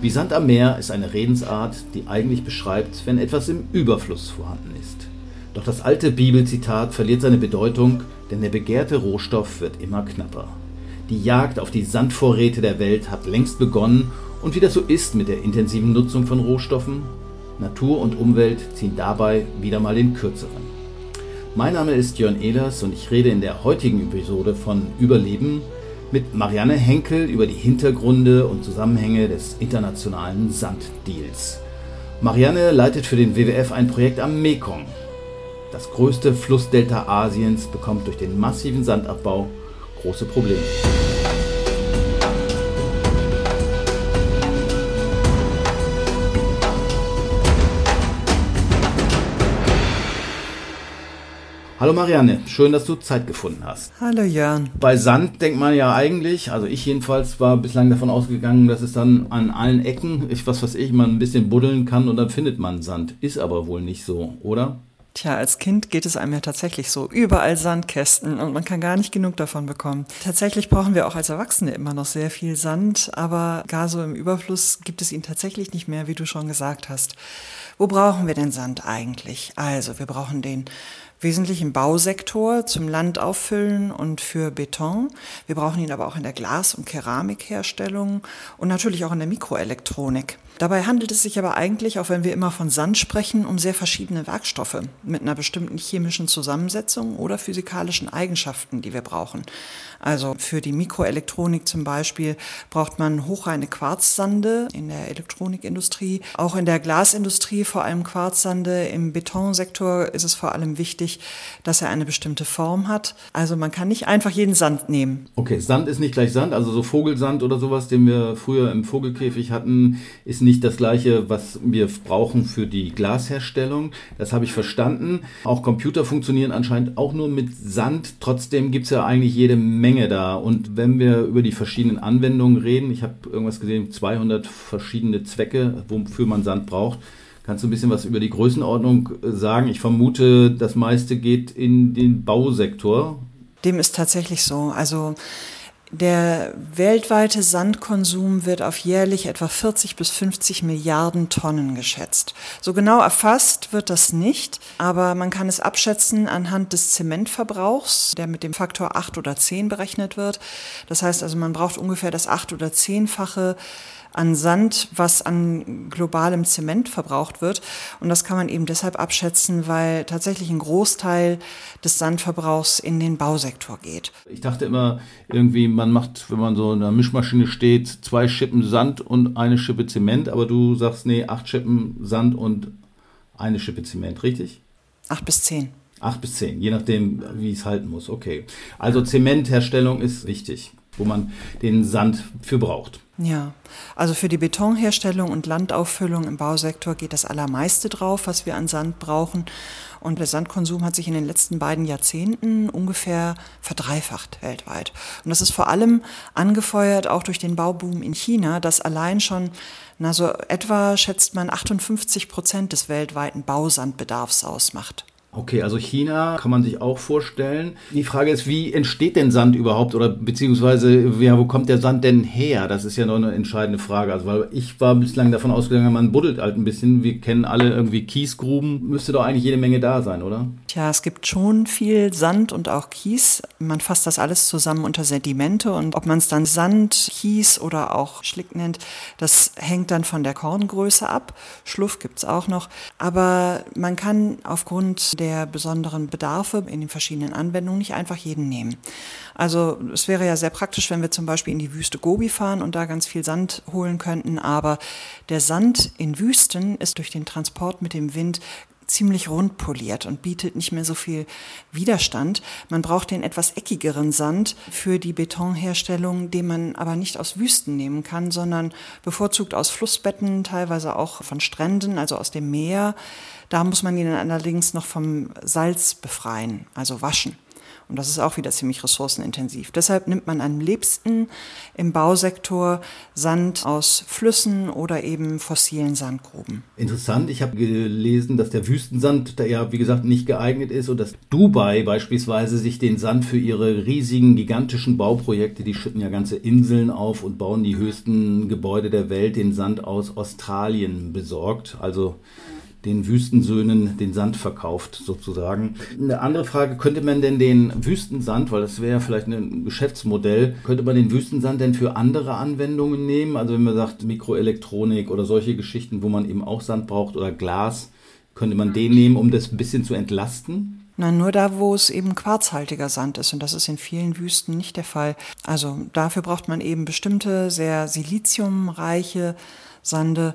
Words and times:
Wie 0.00 0.10
Sand 0.10 0.32
am 0.32 0.46
Meer 0.46 0.78
ist 0.78 0.90
eine 0.90 1.12
Redensart, 1.12 1.76
die 1.94 2.04
eigentlich 2.08 2.42
beschreibt, 2.42 3.06
wenn 3.06 3.18
etwas 3.18 3.48
im 3.48 3.64
Überfluss 3.72 4.30
vorhanden 4.30 4.74
ist. 4.80 5.06
Doch 5.54 5.62
das 5.62 5.82
alte 5.82 6.10
Bibelzitat 6.10 6.94
verliert 6.94 7.20
seine 7.20 7.36
Bedeutung, 7.36 8.00
denn 8.30 8.40
der 8.40 8.48
begehrte 8.48 8.96
Rohstoff 8.96 9.60
wird 9.60 9.82
immer 9.82 10.02
knapper. 10.02 10.48
Die 11.10 11.22
Jagd 11.22 11.60
auf 11.60 11.70
die 11.70 11.84
Sandvorräte 11.84 12.62
der 12.62 12.78
Welt 12.78 13.10
hat 13.10 13.26
längst 13.26 13.58
begonnen 13.58 14.10
und 14.40 14.54
wie 14.54 14.60
das 14.60 14.72
so 14.72 14.80
ist 14.80 15.14
mit 15.14 15.28
der 15.28 15.42
intensiven 15.42 15.92
Nutzung 15.92 16.26
von 16.26 16.40
Rohstoffen, 16.40 17.02
Natur 17.58 18.00
und 18.00 18.18
Umwelt 18.18 18.58
ziehen 18.74 18.96
dabei 18.96 19.44
wieder 19.60 19.78
mal 19.78 19.94
den 19.94 20.14
kürzeren. 20.14 20.62
Mein 21.54 21.74
Name 21.74 21.92
ist 21.92 22.18
Jörn 22.18 22.40
Ehlers 22.40 22.82
und 22.82 22.94
ich 22.94 23.10
rede 23.10 23.28
in 23.28 23.42
der 23.42 23.62
heutigen 23.62 24.00
Episode 24.00 24.54
von 24.54 24.86
Überleben 24.98 25.60
mit 26.12 26.34
Marianne 26.34 26.74
Henkel 26.74 27.24
über 27.24 27.46
die 27.46 27.54
Hintergründe 27.54 28.46
und 28.46 28.64
Zusammenhänge 28.64 29.28
des 29.28 29.56
internationalen 29.58 30.52
Sanddeals. 30.52 31.58
Marianne 32.20 32.70
leitet 32.70 33.06
für 33.06 33.16
den 33.16 33.34
WWF 33.34 33.72
ein 33.72 33.88
Projekt 33.88 34.20
am 34.20 34.42
Mekong. 34.42 34.84
Das 35.72 35.90
größte 35.90 36.34
Flussdelta 36.34 37.08
Asiens 37.08 37.66
bekommt 37.66 38.06
durch 38.06 38.18
den 38.18 38.38
massiven 38.38 38.84
Sandabbau 38.84 39.48
große 40.02 40.26
Probleme. 40.26 40.60
Hallo 51.82 51.94
Marianne, 51.94 52.38
schön, 52.46 52.70
dass 52.70 52.84
du 52.84 52.94
Zeit 52.94 53.26
gefunden 53.26 53.64
hast. 53.64 53.92
Hallo 54.00 54.22
Jörn. 54.22 54.70
Bei 54.78 54.96
Sand 54.96 55.42
denkt 55.42 55.58
man 55.58 55.74
ja 55.74 55.92
eigentlich, 55.92 56.52
also 56.52 56.68
ich 56.68 56.86
jedenfalls 56.86 57.40
war 57.40 57.56
bislang 57.56 57.90
davon 57.90 58.08
ausgegangen, 58.08 58.68
dass 58.68 58.82
es 58.82 58.92
dann 58.92 59.26
an 59.30 59.50
allen 59.50 59.84
Ecken, 59.84 60.30
ich 60.30 60.46
was 60.46 60.62
weiß 60.62 60.76
ich, 60.76 60.92
man 60.92 61.10
ein 61.10 61.18
bisschen 61.18 61.48
buddeln 61.48 61.84
kann 61.84 62.08
und 62.08 62.14
dann 62.14 62.30
findet 62.30 62.60
man 62.60 62.82
Sand. 62.82 63.16
Ist 63.20 63.36
aber 63.36 63.66
wohl 63.66 63.80
nicht 63.80 64.04
so, 64.04 64.34
oder? 64.42 64.78
Tja, 65.14 65.36
als 65.36 65.58
Kind 65.58 65.90
geht 65.90 66.06
es 66.06 66.16
einem 66.16 66.32
ja 66.32 66.40
tatsächlich 66.40 66.90
so. 66.90 67.08
Überall 67.10 67.56
Sandkästen 67.56 68.38
und 68.38 68.54
man 68.54 68.64
kann 68.64 68.80
gar 68.80 68.96
nicht 68.96 69.12
genug 69.12 69.36
davon 69.36 69.66
bekommen. 69.66 70.06
Tatsächlich 70.24 70.70
brauchen 70.70 70.94
wir 70.94 71.06
auch 71.06 71.16
als 71.16 71.28
Erwachsene 71.28 71.72
immer 71.72 71.92
noch 71.92 72.06
sehr 72.06 72.30
viel 72.30 72.56
Sand, 72.56 73.10
aber 73.14 73.64
gar 73.66 73.88
so 73.88 74.02
im 74.02 74.14
Überfluss 74.14 74.78
gibt 74.84 75.02
es 75.02 75.12
ihn 75.12 75.22
tatsächlich 75.22 75.74
nicht 75.74 75.86
mehr, 75.86 76.06
wie 76.06 76.14
du 76.14 76.24
schon 76.26 76.48
gesagt 76.48 76.88
hast. 76.88 77.16
Wo 77.78 77.86
brauchen 77.86 78.26
wir 78.26 78.34
den 78.34 78.52
Sand 78.52 78.86
eigentlich? 78.86 79.52
Also, 79.56 79.98
wir 79.98 80.06
brauchen 80.06 80.42
den 80.42 80.66
wesentlich 81.20 81.62
im 81.62 81.72
Bausektor 81.72 82.66
zum 82.66 82.88
Land 82.88 83.18
auffüllen 83.18 83.92
und 83.92 84.20
für 84.20 84.50
Beton. 84.50 85.08
Wir 85.46 85.54
brauchen 85.54 85.80
ihn 85.80 85.92
aber 85.92 86.06
auch 86.06 86.16
in 86.16 86.22
der 86.22 86.32
Glas- 86.32 86.74
und 86.74 86.84
Keramikherstellung 86.84 88.22
und 88.58 88.68
natürlich 88.68 89.04
auch 89.04 89.12
in 89.12 89.20
der 89.20 89.28
Mikroelektronik. 89.28 90.38
Dabei 90.58 90.84
handelt 90.84 91.10
es 91.10 91.22
sich 91.22 91.38
aber 91.38 91.56
eigentlich, 91.56 91.98
auch 91.98 92.08
wenn 92.08 92.24
wir 92.24 92.32
immer 92.32 92.50
von 92.50 92.70
Sand 92.70 92.98
sprechen, 92.98 93.46
um 93.46 93.58
sehr 93.58 93.74
verschiedene 93.74 94.26
Werkstoffe 94.26 94.80
mit 95.02 95.22
einer 95.22 95.34
bestimmten 95.34 95.78
chemischen 95.78 96.28
Zusammensetzung 96.28 97.16
oder 97.16 97.38
physikalischen 97.38 98.08
Eigenschaften, 98.08 98.82
die 98.82 98.92
wir 98.92 99.00
brauchen. 99.00 99.42
Also 100.02 100.34
für 100.36 100.60
die 100.60 100.72
Mikroelektronik 100.72 101.66
zum 101.66 101.84
Beispiel 101.84 102.36
braucht 102.70 102.98
man 102.98 103.26
hochreine 103.26 103.68
Quarzsande 103.68 104.66
in 104.74 104.88
der 104.88 105.08
Elektronikindustrie. 105.08 106.20
Auch 106.34 106.56
in 106.56 106.66
der 106.66 106.80
Glasindustrie 106.80 107.64
vor 107.64 107.84
allem 107.84 108.02
Quarzsande. 108.02 108.88
Im 108.88 109.12
Betonsektor 109.12 110.12
ist 110.12 110.24
es 110.24 110.34
vor 110.34 110.52
allem 110.52 110.76
wichtig, 110.76 111.20
dass 111.62 111.82
er 111.82 111.88
eine 111.88 112.04
bestimmte 112.04 112.44
Form 112.44 112.88
hat. 112.88 113.14
Also 113.32 113.56
man 113.56 113.70
kann 113.70 113.86
nicht 113.86 114.08
einfach 114.08 114.30
jeden 114.30 114.54
Sand 114.54 114.88
nehmen. 114.88 115.26
Okay, 115.36 115.60
Sand 115.60 115.86
ist 115.86 116.00
nicht 116.00 116.14
gleich 116.14 116.32
Sand. 116.32 116.52
Also 116.52 116.72
so 116.72 116.82
Vogelsand 116.82 117.44
oder 117.44 117.60
sowas, 117.60 117.86
den 117.86 118.04
wir 118.04 118.34
früher 118.34 118.72
im 118.72 118.82
Vogelkäfig 118.82 119.52
hatten, 119.52 120.02
ist 120.24 120.41
nicht 120.42 120.64
das 120.64 120.76
gleiche, 120.76 121.30
was 121.30 121.60
wir 121.64 121.88
brauchen 122.04 122.44
für 122.44 122.66
die 122.66 122.90
Glasherstellung. 122.90 123.92
Das 124.18 124.32
habe 124.32 124.44
ich 124.44 124.52
verstanden. 124.52 125.20
Auch 125.44 125.62
Computer 125.62 126.04
funktionieren 126.04 126.52
anscheinend 126.52 126.98
auch 126.98 127.12
nur 127.12 127.28
mit 127.28 127.56
Sand. 127.56 128.14
Trotzdem 128.20 128.70
gibt 128.72 128.84
es 128.84 128.90
ja 128.90 129.04
eigentlich 129.06 129.34
jede 129.34 129.56
Menge 129.56 129.92
Menge 129.92 130.08
da. 130.08 130.34
Und 130.34 130.76
wenn 130.76 130.98
wir 130.98 131.20
über 131.22 131.42
die 131.42 131.52
verschiedenen 131.52 131.98
Anwendungen 131.98 132.56
reden, 132.58 132.90
ich 132.90 133.02
habe 133.02 133.14
irgendwas 133.30 133.60
gesehen, 133.60 133.90
200 133.90 134.46
verschiedene 134.46 135.22
Zwecke, 135.22 135.84
wofür 135.88 136.26
man 136.26 136.42
Sand 136.42 136.66
braucht. 136.66 136.98
Kannst 137.44 137.62
du 137.62 137.68
ein 137.68 137.70
bisschen 137.70 137.90
was 137.90 138.04
über 138.04 138.20
die 138.20 138.30
Größenordnung 138.30 139.10
äh, 139.22 139.30
sagen? 139.32 139.68
Ich 139.68 139.80
vermute, 139.80 140.52
das 140.52 140.76
meiste 140.76 141.16
geht 141.16 141.50
in 141.50 141.92
den 141.92 142.24
Bausektor. 142.24 143.18
Dem 143.64 143.78
ist 143.78 143.96
tatsächlich 143.96 144.44
so. 144.44 144.72
Also 144.74 145.14
der 145.92 146.54
weltweite 146.56 147.42
Sandkonsum 147.42 148.46
wird 148.46 148.62
auf 148.62 148.78
jährlich 148.78 149.26
etwa 149.26 149.46
40 149.46 149.94
bis 149.94 150.08
50 150.08 150.62
Milliarden 150.62 151.28
Tonnen 151.28 151.74
geschätzt. 151.74 152.32
So 152.62 152.72
genau 152.72 153.00
erfasst 153.00 153.74
wird 153.74 153.90
das 153.90 154.10
nicht, 154.14 154.58
aber 154.78 155.14
man 155.14 155.28
kann 155.28 155.50
es 155.50 155.60
abschätzen 155.60 156.28
anhand 156.28 156.72
des 156.72 156.92
Zementverbrauchs, 156.92 158.12
der 158.16 158.26
mit 158.26 158.42
dem 158.42 158.54
Faktor 158.54 158.96
8 158.96 159.18
oder 159.18 159.36
10 159.36 159.68
berechnet 159.68 160.16
wird. 160.16 160.40
Das 160.88 161.02
heißt 161.02 161.22
also, 161.22 161.36
man 161.36 161.52
braucht 161.52 161.76
ungefähr 161.76 162.10
das 162.10 162.26
8 162.26 162.54
oder 162.54 162.68
10-fache 162.68 163.54
an 164.14 164.34
Sand, 164.34 164.88
was 164.94 165.22
an 165.22 165.90
globalem 165.90 166.44
Zement 166.44 166.88
verbraucht 166.88 167.40
wird. 167.40 167.62
Und 168.00 168.08
das 168.08 168.24
kann 168.24 168.36
man 168.36 168.48
eben 168.48 168.66
deshalb 168.66 168.98
abschätzen, 168.98 169.66
weil 169.66 170.04
tatsächlich 170.04 170.50
ein 170.50 170.58
Großteil 170.58 171.38
des 171.84 171.98
Sandverbrauchs 171.98 172.78
in 172.78 173.00
den 173.00 173.16
Bausektor 173.16 173.78
geht. 173.78 174.12
Ich 174.30 174.40
dachte 174.40 174.64
immer, 174.64 175.00
irgendwie, 175.28 175.68
man 175.68 175.90
macht, 175.90 176.30
wenn 176.30 176.38
man 176.38 176.56
so 176.56 176.72
in 176.72 176.82
einer 176.82 176.92
Mischmaschine 176.92 177.46
steht, 177.46 177.88
zwei 177.88 178.28
Schippen 178.28 178.62
Sand 178.62 179.00
und 179.00 179.36
eine 179.36 179.58
Schippe 179.58 179.86
Zement, 179.86 180.28
aber 180.28 180.46
du 180.46 180.74
sagst, 180.74 181.06
nee, 181.06 181.24
acht 181.26 181.48
Schippen 181.48 181.98
Sand 182.02 182.34
und 182.34 182.68
eine 183.36 183.58
Schippe 183.58 183.82
Zement, 183.82 184.22
richtig? 184.22 184.60
Acht 185.08 185.24
bis 185.24 185.42
zehn. 185.42 185.68
Acht 186.00 186.20
bis 186.20 186.36
zehn, 186.36 186.60
je 186.60 186.70
nachdem, 186.70 187.22
wie 187.36 187.52
es 187.52 187.64
halten 187.64 187.88
muss. 187.88 188.08
Okay. 188.08 188.44
Also 188.78 189.02
Zementherstellung 189.02 190.00
ist 190.00 190.26
wichtig, 190.26 190.72
wo 190.96 191.04
man 191.04 191.32
den 191.62 191.84
Sand 191.84 192.24
für 192.42 192.58
braucht. 192.58 193.01
Ja, 193.18 193.52
also 193.94 194.14
für 194.14 194.30
die 194.30 194.38
Betonherstellung 194.38 195.30
und 195.30 195.44
Landauffüllung 195.44 196.24
im 196.24 196.38
Bausektor 196.38 196.94
geht 196.94 197.12
das 197.12 197.26
Allermeiste 197.26 197.90
drauf, 197.90 198.26
was 198.26 198.46
wir 198.46 198.56
an 198.56 198.68
Sand 198.68 198.98
brauchen. 198.98 199.44
Und 200.00 200.18
der 200.18 200.26
Sandkonsum 200.26 200.82
hat 200.82 200.96
sich 200.96 201.08
in 201.08 201.14
den 201.14 201.26
letzten 201.26 201.58
beiden 201.58 201.84
Jahrzehnten 201.84 202.70
ungefähr 202.70 203.34
verdreifacht 203.60 204.38
weltweit. 204.40 204.92
Und 205.24 205.28
das 205.28 205.42
ist 205.42 205.52
vor 205.52 205.68
allem 205.68 206.02
angefeuert 206.32 207.06
auch 207.06 207.22
durch 207.22 207.38
den 207.38 207.54
Bauboom 207.54 208.02
in 208.02 208.14
China, 208.14 208.60
das 208.60 208.80
allein 208.80 209.20
schon, 209.20 209.50
na 209.98 210.14
so 210.14 210.32
etwa 210.48 210.96
schätzt 210.96 211.34
man 211.34 211.50
58 211.50 212.30
Prozent 212.30 212.72
des 212.72 212.88
weltweiten 212.88 213.44
Bausandbedarfs 213.44 214.42
ausmacht. 214.42 215.04
Okay, 215.34 215.62
also 215.62 215.78
China 215.78 216.36
kann 216.38 216.50
man 216.50 216.62
sich 216.62 216.82
auch 216.82 216.98
vorstellen. 216.98 217.78
Die 217.90 218.04
Frage 218.04 218.30
ist, 218.30 218.46
wie 218.46 218.70
entsteht 218.70 219.16
denn 219.16 219.30
Sand 219.30 219.56
überhaupt 219.56 219.94
oder 219.94 220.10
beziehungsweise 220.10 221.10
ja, 221.20 221.38
wo 221.38 221.46
kommt 221.46 221.70
der 221.70 221.78
Sand 221.78 222.04
denn 222.04 222.22
her? 222.22 222.68
Das 222.68 222.84
ist 222.84 222.96
ja 222.96 223.06
noch 223.06 223.16
eine 223.16 223.32
entscheidende 223.32 223.78
Frage. 223.78 224.12
Also 224.12 224.26
weil 224.26 224.48
ich 224.50 224.78
war 224.78 224.94
bislang 224.94 225.32
davon 225.32 225.50
ausgegangen, 225.50 225.90
man 225.90 226.12
buddelt 226.12 226.38
halt 226.38 226.56
ein 226.56 226.64
bisschen. 226.64 227.02
Wir 227.02 227.18
kennen 227.18 227.46
alle 227.46 227.70
irgendwie 227.70 228.04
Kiesgruben. 228.04 228.86
Müsste 228.86 229.12
doch 229.12 229.24
eigentlich 229.24 229.44
jede 229.44 229.56
Menge 229.56 229.80
da 229.80 230.02
sein, 230.02 230.22
oder? 230.22 230.48
Tja, 230.66 230.90
es 230.90 231.00
gibt 231.00 231.26
schon 231.26 231.66
viel 231.66 232.12
Sand 232.12 232.52
und 232.52 232.68
auch 232.68 232.90
Kies. 232.90 233.40
Man 233.58 233.80
fasst 233.80 234.06
das 234.06 234.18
alles 234.18 234.48
zusammen 234.48 234.84
unter 234.84 235.04
Sedimente 235.04 235.72
und 235.72 235.94
ob 235.94 236.04
man 236.04 236.18
es 236.18 236.28
dann 236.28 236.44
Sand, 236.44 237.08
Kies 237.10 237.58
oder 237.58 237.94
auch 237.94 238.22
Schlick 238.22 238.54
nennt, 238.54 238.80
das 239.16 239.52
hängt 239.56 239.90
dann 239.90 240.04
von 240.04 240.24
der 240.24 240.34
Korngröße 240.34 241.08
ab. 241.08 241.32
Schluff 241.64 242.00
gibt's 242.00 242.26
auch 242.26 242.48
noch. 242.48 242.68
Aber 242.98 243.64
man 243.74 243.96
kann 243.96 244.36
aufgrund 244.44 245.18
der 245.22 245.46
besonderen 245.46 246.08
Bedarfe 246.08 246.64
in 246.66 246.80
den 246.80 246.88
verschiedenen 246.88 247.32
Anwendungen 247.32 247.78
nicht 247.78 247.94
einfach 247.94 248.16
jeden 248.16 248.48
nehmen. 248.48 248.76
Also 249.34 249.78
es 249.92 250.08
wäre 250.08 250.26
ja 250.26 250.36
sehr 250.36 250.50
praktisch, 250.50 250.90
wenn 250.90 251.00
wir 251.00 251.12
zum 251.12 251.26
Beispiel 251.26 251.52
in 251.52 251.60
die 251.60 251.72
Wüste 251.72 251.98
Gobi 251.98 252.28
fahren 252.28 252.60
und 252.60 252.74
da 252.74 252.86
ganz 252.86 253.06
viel 253.06 253.24
Sand 253.24 253.62
holen 253.72 253.98
könnten, 253.98 254.40
aber 254.40 254.78
der 255.28 255.38
Sand 255.38 255.92
in 255.96 256.18
Wüsten 256.18 256.76
ist 256.78 256.98
durch 256.98 257.10
den 257.10 257.24
Transport 257.24 257.82
mit 257.82 257.94
dem 257.94 258.16
Wind 258.16 258.40
ziemlich 258.88 259.28
rund 259.28 259.56
poliert 259.56 260.06
und 260.06 260.22
bietet 260.22 260.56
nicht 260.56 260.72
mehr 260.72 260.84
so 260.84 260.94
viel 260.94 261.24
Widerstand. 261.70 262.42
Man 262.68 262.82
braucht 262.82 263.10
den 263.10 263.22
etwas 263.22 263.52
eckigeren 263.52 264.12
Sand 264.12 264.56
für 264.70 264.98
die 264.98 265.12
Betonherstellung, 265.12 266.30
den 266.30 266.46
man 266.46 266.76
aber 266.76 266.96
nicht 266.96 267.18
aus 267.18 267.38
Wüsten 267.38 267.76
nehmen 267.76 268.02
kann, 268.02 268.30
sondern 268.30 268.74
bevorzugt 269.02 269.54
aus 269.54 269.70
Flussbetten, 269.70 270.44
teilweise 270.44 270.96
auch 270.96 271.22
von 271.22 271.40
Stränden, 271.40 271.96
also 271.96 272.16
aus 272.16 272.30
dem 272.30 272.50
Meer. 272.50 272.94
Da 273.52 273.64
muss 273.64 273.82
man 273.82 273.98
ihn 273.98 274.06
allerdings 274.06 274.72
noch 274.72 274.86
vom 274.86 275.28
Salz 275.42 275.94
befreien, 275.94 276.64
also 276.74 277.02
waschen. 277.02 277.36
Und 277.86 277.98
das 277.98 278.08
ist 278.08 278.18
auch 278.18 278.38
wieder 278.38 278.50
ziemlich 278.50 278.82
ressourcenintensiv. 278.82 279.72
Deshalb 279.72 280.08
nimmt 280.08 280.26
man 280.26 280.40
am 280.40 280.58
liebsten 280.58 281.28
im 281.74 281.92
Bausektor 281.92 282.80
Sand 283.12 283.66
aus 283.66 284.04
Flüssen 284.06 284.70
oder 284.70 285.04
eben 285.04 285.38
fossilen 285.38 285.94
Sandgruben. 285.94 286.62
Interessant, 286.78 287.28
ich 287.28 287.42
habe 287.42 287.54
gelesen, 287.54 288.38
dass 288.38 288.48
der 288.48 288.66
Wüstensand 288.66 289.38
da 289.38 289.44
ja, 289.44 289.70
wie 289.70 289.76
gesagt, 289.76 290.06
nicht 290.06 290.24
geeignet 290.24 290.70
ist 290.70 290.88
und 290.88 290.98
dass 290.98 291.12
Dubai 291.28 291.82
beispielsweise 291.82 292.56
sich 292.56 292.78
den 292.78 292.96
Sand 292.96 293.26
für 293.26 293.36
ihre 293.36 293.84
riesigen, 293.84 294.34
gigantischen 294.34 294.96
Bauprojekte, 294.96 295.62
die 295.62 295.74
schütten 295.74 296.00
ja 296.00 296.08
ganze 296.08 296.36
Inseln 296.36 296.88
auf 296.88 297.22
und 297.22 297.36
bauen 297.36 297.64
die 297.64 297.76
höchsten 297.76 298.48
Gebäude 298.48 298.88
der 298.88 299.10
Welt, 299.10 299.36
den 299.36 299.52
Sand 299.52 299.84
aus 299.84 300.16
Australien 300.16 301.12
besorgt. 301.12 301.76
Also 301.78 302.14
den 302.84 303.06
Wüstensöhnen 303.06 303.96
den 303.96 304.12
Sand 304.12 304.36
verkauft, 304.36 305.00
sozusagen. 305.04 305.76
Eine 306.00 306.20
andere 306.20 306.44
Frage, 306.44 306.76
könnte 306.76 307.00
man 307.00 307.22
denn 307.22 307.38
den 307.38 307.72
Wüstensand, 307.84 308.50
weil 308.50 308.62
das 308.62 308.80
wäre 308.82 309.00
vielleicht 309.00 309.28
ein 309.28 309.64
Geschäftsmodell, 309.64 310.56
könnte 310.64 310.82
man 310.82 310.96
den 310.96 311.10
Wüstensand 311.10 311.60
denn 311.60 311.74
für 311.74 311.96
andere 311.96 312.34
Anwendungen 312.34 313.06
nehmen? 313.06 313.36
Also 313.36 313.54
wenn 313.54 313.62
man 313.62 313.76
sagt 313.76 314.02
Mikroelektronik 314.02 315.10
oder 315.10 315.24
solche 315.24 315.56
Geschichten, 315.56 316.02
wo 316.02 316.08
man 316.08 316.28
eben 316.28 316.42
auch 316.42 316.60
Sand 316.60 316.86
braucht 316.86 317.16
oder 317.16 317.30
Glas, 317.30 317.90
könnte 318.34 318.56
man 318.56 318.72
den 318.72 318.92
nehmen, 318.92 319.16
um 319.16 319.30
das 319.30 319.52
ein 319.52 319.56
bisschen 319.56 319.84
zu 319.84 319.94
entlasten? 319.94 320.78
Nein, 320.96 321.18
nur 321.18 321.32
da, 321.32 321.58
wo 321.58 321.74
es 321.74 321.90
eben 321.90 322.14
quarzhaltiger 322.14 322.88
Sand 322.88 323.18
ist. 323.18 323.32
Und 323.32 323.42
das 323.42 323.54
ist 323.54 323.68
in 323.68 323.78
vielen 323.78 324.18
Wüsten 324.18 324.56
nicht 324.56 324.76
der 324.76 324.84
Fall. 324.84 325.16
Also 325.44 325.78
dafür 325.92 326.22
braucht 326.22 326.48
man 326.48 326.60
eben 326.60 326.84
bestimmte, 326.84 327.50
sehr 327.50 327.88
siliziumreiche 327.88 329.34
Sande. 329.82 330.34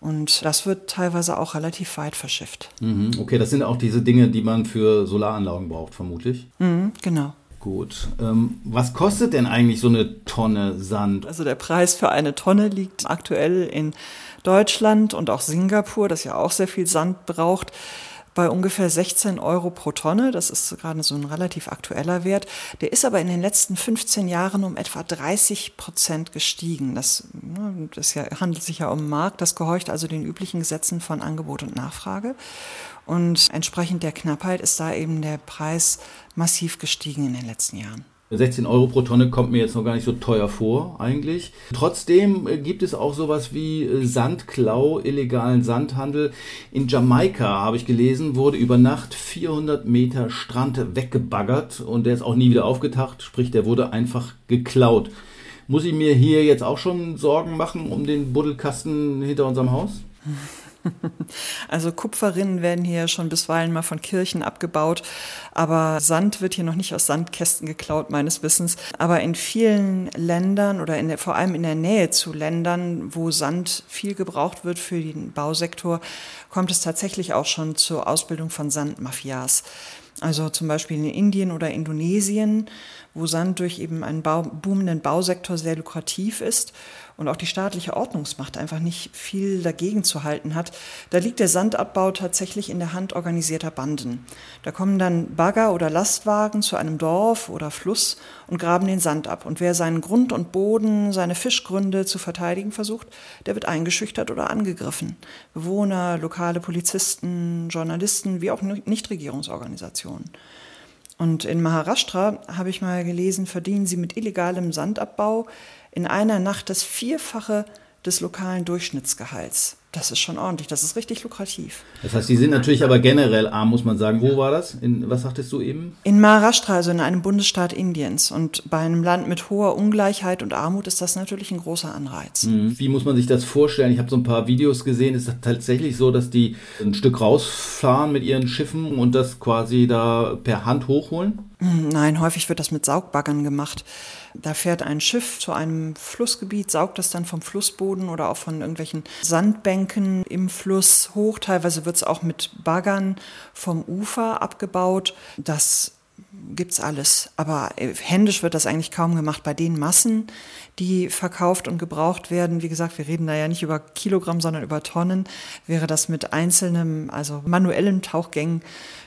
Und 0.00 0.44
das 0.44 0.66
wird 0.66 0.90
teilweise 0.90 1.38
auch 1.38 1.54
relativ 1.54 1.96
weit 1.96 2.16
verschifft. 2.16 2.70
Mhm, 2.80 3.12
okay, 3.18 3.38
das 3.38 3.50
sind 3.50 3.62
auch 3.62 3.76
diese 3.76 4.02
Dinge, 4.02 4.28
die 4.28 4.42
man 4.42 4.66
für 4.66 5.06
Solaranlagen 5.06 5.68
braucht, 5.68 5.94
vermutlich. 5.94 6.46
Mhm, 6.58 6.92
genau. 7.02 7.32
Gut. 7.60 8.08
Ähm, 8.20 8.60
was 8.64 8.92
kostet 8.92 9.32
denn 9.32 9.46
eigentlich 9.46 9.80
so 9.80 9.88
eine 9.88 10.24
Tonne 10.24 10.78
Sand? 10.78 11.26
Also 11.26 11.42
der 11.42 11.56
Preis 11.56 11.94
für 11.94 12.10
eine 12.10 12.34
Tonne 12.34 12.68
liegt 12.68 13.10
aktuell 13.10 13.64
in 13.64 13.92
Deutschland 14.44 15.14
und 15.14 15.30
auch 15.30 15.40
Singapur, 15.40 16.08
das 16.08 16.22
ja 16.22 16.36
auch 16.36 16.52
sehr 16.52 16.68
viel 16.68 16.86
Sand 16.86 17.26
braucht, 17.26 17.72
bei 18.36 18.50
ungefähr 18.50 18.88
16 18.88 19.40
Euro 19.40 19.70
pro 19.70 19.90
Tonne. 19.90 20.30
Das 20.30 20.50
ist 20.50 20.78
gerade 20.78 21.02
so 21.02 21.16
ein 21.16 21.24
relativ 21.24 21.68
aktueller 21.68 22.22
Wert. 22.22 22.46
Der 22.82 22.92
ist 22.92 23.04
aber 23.04 23.18
in 23.18 23.26
den 23.26 23.40
letzten 23.40 23.76
15 23.76 24.28
Jahren 24.28 24.62
um 24.62 24.76
etwa 24.76 25.02
30 25.02 25.76
Prozent 25.76 26.32
gestiegen. 26.32 26.94
Das, 26.94 27.24
ne, 27.32 27.88
das 27.94 28.14
handelt 28.14 28.62
sich 28.62 28.80
ja 28.80 28.88
um 28.90 29.00
einen 29.00 29.08
Markt. 29.08 29.40
Das 29.40 29.56
gehorcht 29.56 29.90
also 29.90 30.06
den 30.06 30.22
üblichen 30.22 30.60
Gesetzen 30.60 31.00
von 31.00 31.22
Angebot 31.22 31.62
und 31.64 31.74
Nachfrage. 31.74 32.36
Und 33.06 33.48
entsprechend 33.52 34.02
der 34.02 34.12
Knappheit 34.12 34.60
ist 34.60 34.78
da 34.78 34.92
eben 34.92 35.22
der 35.22 35.38
Preis 35.38 35.98
massiv 36.34 36.78
gestiegen 36.78 37.26
in 37.26 37.32
den 37.32 37.46
letzten 37.46 37.78
Jahren. 37.78 38.04
16 38.30 38.66
Euro 38.66 38.88
pro 38.88 39.02
Tonne 39.02 39.30
kommt 39.30 39.52
mir 39.52 39.58
jetzt 39.58 39.76
noch 39.76 39.84
gar 39.84 39.94
nicht 39.94 40.04
so 40.04 40.10
teuer 40.10 40.48
vor, 40.48 40.96
eigentlich. 40.98 41.52
Trotzdem 41.72 42.48
äh, 42.48 42.58
gibt 42.58 42.82
es 42.82 42.92
auch 42.92 43.14
sowas 43.14 43.54
wie 43.54 43.84
äh, 43.84 44.04
Sandklau, 44.04 44.98
illegalen 44.98 45.62
Sandhandel. 45.62 46.32
In 46.72 46.88
Jamaika, 46.88 47.46
habe 47.46 47.76
ich 47.76 47.86
gelesen, 47.86 48.34
wurde 48.34 48.56
über 48.56 48.78
Nacht 48.78 49.14
400 49.14 49.86
Meter 49.86 50.28
Strand 50.28 50.96
weggebaggert 50.96 51.80
und 51.80 52.04
der 52.04 52.14
ist 52.14 52.22
auch 52.22 52.34
nie 52.34 52.50
wieder 52.50 52.64
aufgetaucht, 52.64 53.22
sprich, 53.22 53.52
der 53.52 53.64
wurde 53.64 53.92
einfach 53.92 54.34
geklaut. 54.48 55.10
Muss 55.68 55.84
ich 55.84 55.92
mir 55.92 56.14
hier 56.14 56.44
jetzt 56.44 56.62
auch 56.64 56.78
schon 56.78 57.16
Sorgen 57.18 57.56
machen 57.56 57.92
um 57.92 58.06
den 58.06 58.32
Buddelkasten 58.32 59.22
hinter 59.22 59.46
unserem 59.46 59.70
Haus? 59.70 60.02
Also 61.68 61.92
Kupferrinnen 61.92 62.62
werden 62.62 62.84
hier 62.84 63.08
schon 63.08 63.28
bisweilen 63.28 63.72
mal 63.72 63.82
von 63.82 64.00
Kirchen 64.00 64.42
abgebaut, 64.42 65.02
aber 65.52 66.00
Sand 66.00 66.40
wird 66.40 66.54
hier 66.54 66.64
noch 66.64 66.74
nicht 66.74 66.94
aus 66.94 67.06
Sandkästen 67.06 67.66
geklaut, 67.66 68.10
meines 68.10 68.42
Wissens. 68.42 68.76
Aber 68.98 69.20
in 69.20 69.34
vielen 69.34 70.10
Ländern 70.12 70.80
oder 70.80 70.98
in 70.98 71.08
der, 71.08 71.18
vor 71.18 71.34
allem 71.34 71.54
in 71.54 71.62
der 71.62 71.74
Nähe 71.74 72.10
zu 72.10 72.32
Ländern, 72.32 73.14
wo 73.14 73.30
Sand 73.30 73.84
viel 73.88 74.14
gebraucht 74.14 74.64
wird 74.64 74.78
für 74.78 75.00
den 75.00 75.32
Bausektor, 75.32 76.00
kommt 76.50 76.70
es 76.70 76.80
tatsächlich 76.80 77.34
auch 77.34 77.46
schon 77.46 77.76
zur 77.76 78.06
Ausbildung 78.06 78.50
von 78.50 78.70
Sandmafias. 78.70 79.64
Also 80.20 80.48
zum 80.48 80.66
Beispiel 80.66 80.96
in 80.96 81.10
Indien 81.10 81.50
oder 81.50 81.70
Indonesien, 81.70 82.70
wo 83.12 83.26
Sand 83.26 83.60
durch 83.60 83.78
eben 83.78 84.02
einen 84.02 84.22
Bau, 84.22 84.42
boomenden 84.42 85.00
Bausektor 85.00 85.58
sehr 85.58 85.76
lukrativ 85.76 86.40
ist 86.40 86.72
und 87.18 87.28
auch 87.28 87.36
die 87.36 87.46
staatliche 87.46 87.96
Ordnungsmacht 87.96 88.56
einfach 88.56 88.78
nicht 88.78 89.14
viel 89.14 89.62
dagegen 89.62 90.04
zu 90.04 90.24
halten 90.24 90.54
hat, 90.54 90.72
da 91.10 91.18
liegt 91.18 91.38
der 91.38 91.48
Sandabbau 91.48 92.12
tatsächlich 92.12 92.70
in 92.70 92.78
der 92.78 92.94
Hand 92.94 93.14
organisierter 93.14 93.70
Banden. 93.70 94.24
Da 94.62 94.72
kommen 94.72 94.98
dann 94.98 95.34
Bagger 95.34 95.72
oder 95.72 95.90
Lastwagen 95.90 96.62
zu 96.62 96.76
einem 96.76 96.96
Dorf 96.96 97.48
oder 97.50 97.70
Fluss 97.70 98.16
und 98.48 98.58
graben 98.58 98.86
den 98.86 99.00
Sand 99.00 99.28
ab. 99.28 99.46
Und 99.46 99.60
wer 99.60 99.74
seinen 99.74 100.00
Grund 100.00 100.32
und 100.32 100.52
Boden, 100.52 101.12
seine 101.12 101.34
Fischgründe 101.34 102.06
zu 102.06 102.18
verteidigen 102.18 102.72
versucht, 102.72 103.08
der 103.46 103.54
wird 103.54 103.66
eingeschüchtert 103.66 104.30
oder 104.30 104.50
angegriffen. 104.50 105.16
Bewohner, 105.54 106.18
lokale 106.18 106.60
Polizisten, 106.60 107.68
Journalisten, 107.68 108.40
wie 108.40 108.50
auch 108.50 108.62
Nichtregierungsorganisationen. 108.62 110.30
Und 111.18 111.44
in 111.44 111.62
Maharashtra 111.62 112.40
habe 112.48 112.70
ich 112.70 112.82
mal 112.82 113.04
gelesen, 113.04 113.46
verdienen 113.46 113.86
sie 113.86 113.96
mit 113.96 114.16
illegalem 114.16 114.72
Sandabbau 114.72 115.46
in 115.90 116.06
einer 116.06 116.38
Nacht 116.38 116.68
das 116.68 116.82
Vierfache 116.82 117.64
des 118.04 118.20
lokalen 118.20 118.64
Durchschnittsgehalts. 118.64 119.78
Das 119.96 120.10
ist 120.10 120.18
schon 120.18 120.36
ordentlich, 120.36 120.68
das 120.68 120.82
ist 120.82 120.94
richtig 120.94 121.22
lukrativ. 121.22 121.82
Das 122.02 122.12
heißt, 122.12 122.28
die 122.28 122.36
sind 122.36 122.50
natürlich 122.50 122.84
aber 122.84 122.98
generell 122.98 123.46
arm, 123.46 123.70
muss 123.70 123.82
man 123.82 123.96
sagen. 123.96 124.20
Wo 124.20 124.36
war 124.36 124.50
das? 124.50 124.74
In, 124.74 125.08
was 125.08 125.22
sagtest 125.22 125.50
du 125.52 125.62
eben? 125.62 125.96
In 126.04 126.20
Maharashtra, 126.20 126.74
also 126.74 126.90
in 126.90 127.00
einem 127.00 127.22
Bundesstaat 127.22 127.72
Indiens. 127.72 128.30
Und 128.30 128.68
bei 128.68 128.76
einem 128.76 129.02
Land 129.02 129.26
mit 129.26 129.48
hoher 129.48 129.74
Ungleichheit 129.74 130.42
und 130.42 130.52
Armut 130.52 130.86
ist 130.86 131.00
das 131.00 131.16
natürlich 131.16 131.50
ein 131.50 131.60
großer 131.60 131.94
Anreiz. 131.94 132.44
Mhm. 132.44 132.78
Wie 132.78 132.90
muss 132.90 133.06
man 133.06 133.16
sich 133.16 133.24
das 133.24 133.44
vorstellen? 133.44 133.90
Ich 133.90 133.98
habe 133.98 134.10
so 134.10 134.16
ein 134.16 134.22
paar 134.22 134.46
Videos 134.46 134.84
gesehen. 134.84 135.14
Ist 135.14 135.28
das 135.28 135.36
tatsächlich 135.40 135.96
so, 135.96 136.10
dass 136.10 136.28
die 136.28 136.56
ein 136.78 136.92
Stück 136.92 137.22
rausfahren 137.22 138.12
mit 138.12 138.22
ihren 138.22 138.48
Schiffen 138.48 138.98
und 138.98 139.14
das 139.14 139.40
quasi 139.40 139.86
da 139.86 140.38
per 140.44 140.66
Hand 140.66 140.88
hochholen? 140.88 141.38
Nein, 141.58 142.20
häufig 142.20 142.50
wird 142.50 142.60
das 142.60 142.70
mit 142.70 142.84
Saugbaggern 142.84 143.42
gemacht. 143.42 143.84
Da 144.34 144.52
fährt 144.52 144.82
ein 144.82 145.00
Schiff 145.00 145.38
zu 145.38 145.52
einem 145.52 145.96
Flussgebiet, 145.96 146.70
saugt 146.70 146.98
das 146.98 147.08
dann 147.08 147.24
vom 147.24 147.40
Flussboden 147.40 148.10
oder 148.10 148.28
auch 148.28 148.36
von 148.36 148.60
irgendwelchen 148.60 149.04
Sandbänken 149.22 150.22
im 150.24 150.50
Fluss 150.50 151.14
hoch. 151.14 151.38
Teilweise 151.38 151.86
wird 151.86 151.96
es 151.96 152.02
auch 152.02 152.20
mit 152.20 152.50
Baggern 152.62 153.16
vom 153.54 153.82
Ufer 153.84 154.42
abgebaut. 154.42 155.14
Das 155.38 155.95
gibt's 156.54 156.80
alles. 156.80 157.30
Aber 157.36 157.70
äh, 157.76 157.92
händisch 157.94 158.42
wird 158.42 158.54
das 158.54 158.66
eigentlich 158.66 158.90
kaum 158.90 159.16
gemacht. 159.16 159.42
Bei 159.42 159.54
den 159.54 159.78
Massen, 159.78 160.26
die 160.78 161.08
verkauft 161.08 161.68
und 161.68 161.78
gebraucht 161.78 162.30
werden, 162.30 162.62
wie 162.62 162.68
gesagt, 162.68 162.98
wir 162.98 163.08
reden 163.08 163.26
da 163.26 163.34
ja 163.34 163.48
nicht 163.48 163.62
über 163.62 163.78
Kilogramm, 163.78 164.40
sondern 164.40 164.62
über 164.62 164.82
Tonnen, 164.82 165.24
wäre 165.66 165.86
das 165.86 166.08
mit 166.08 166.32
einzelnen, 166.32 167.10
also 167.10 167.42
manuellen 167.46 168.02
Tauchgängen 168.02 168.62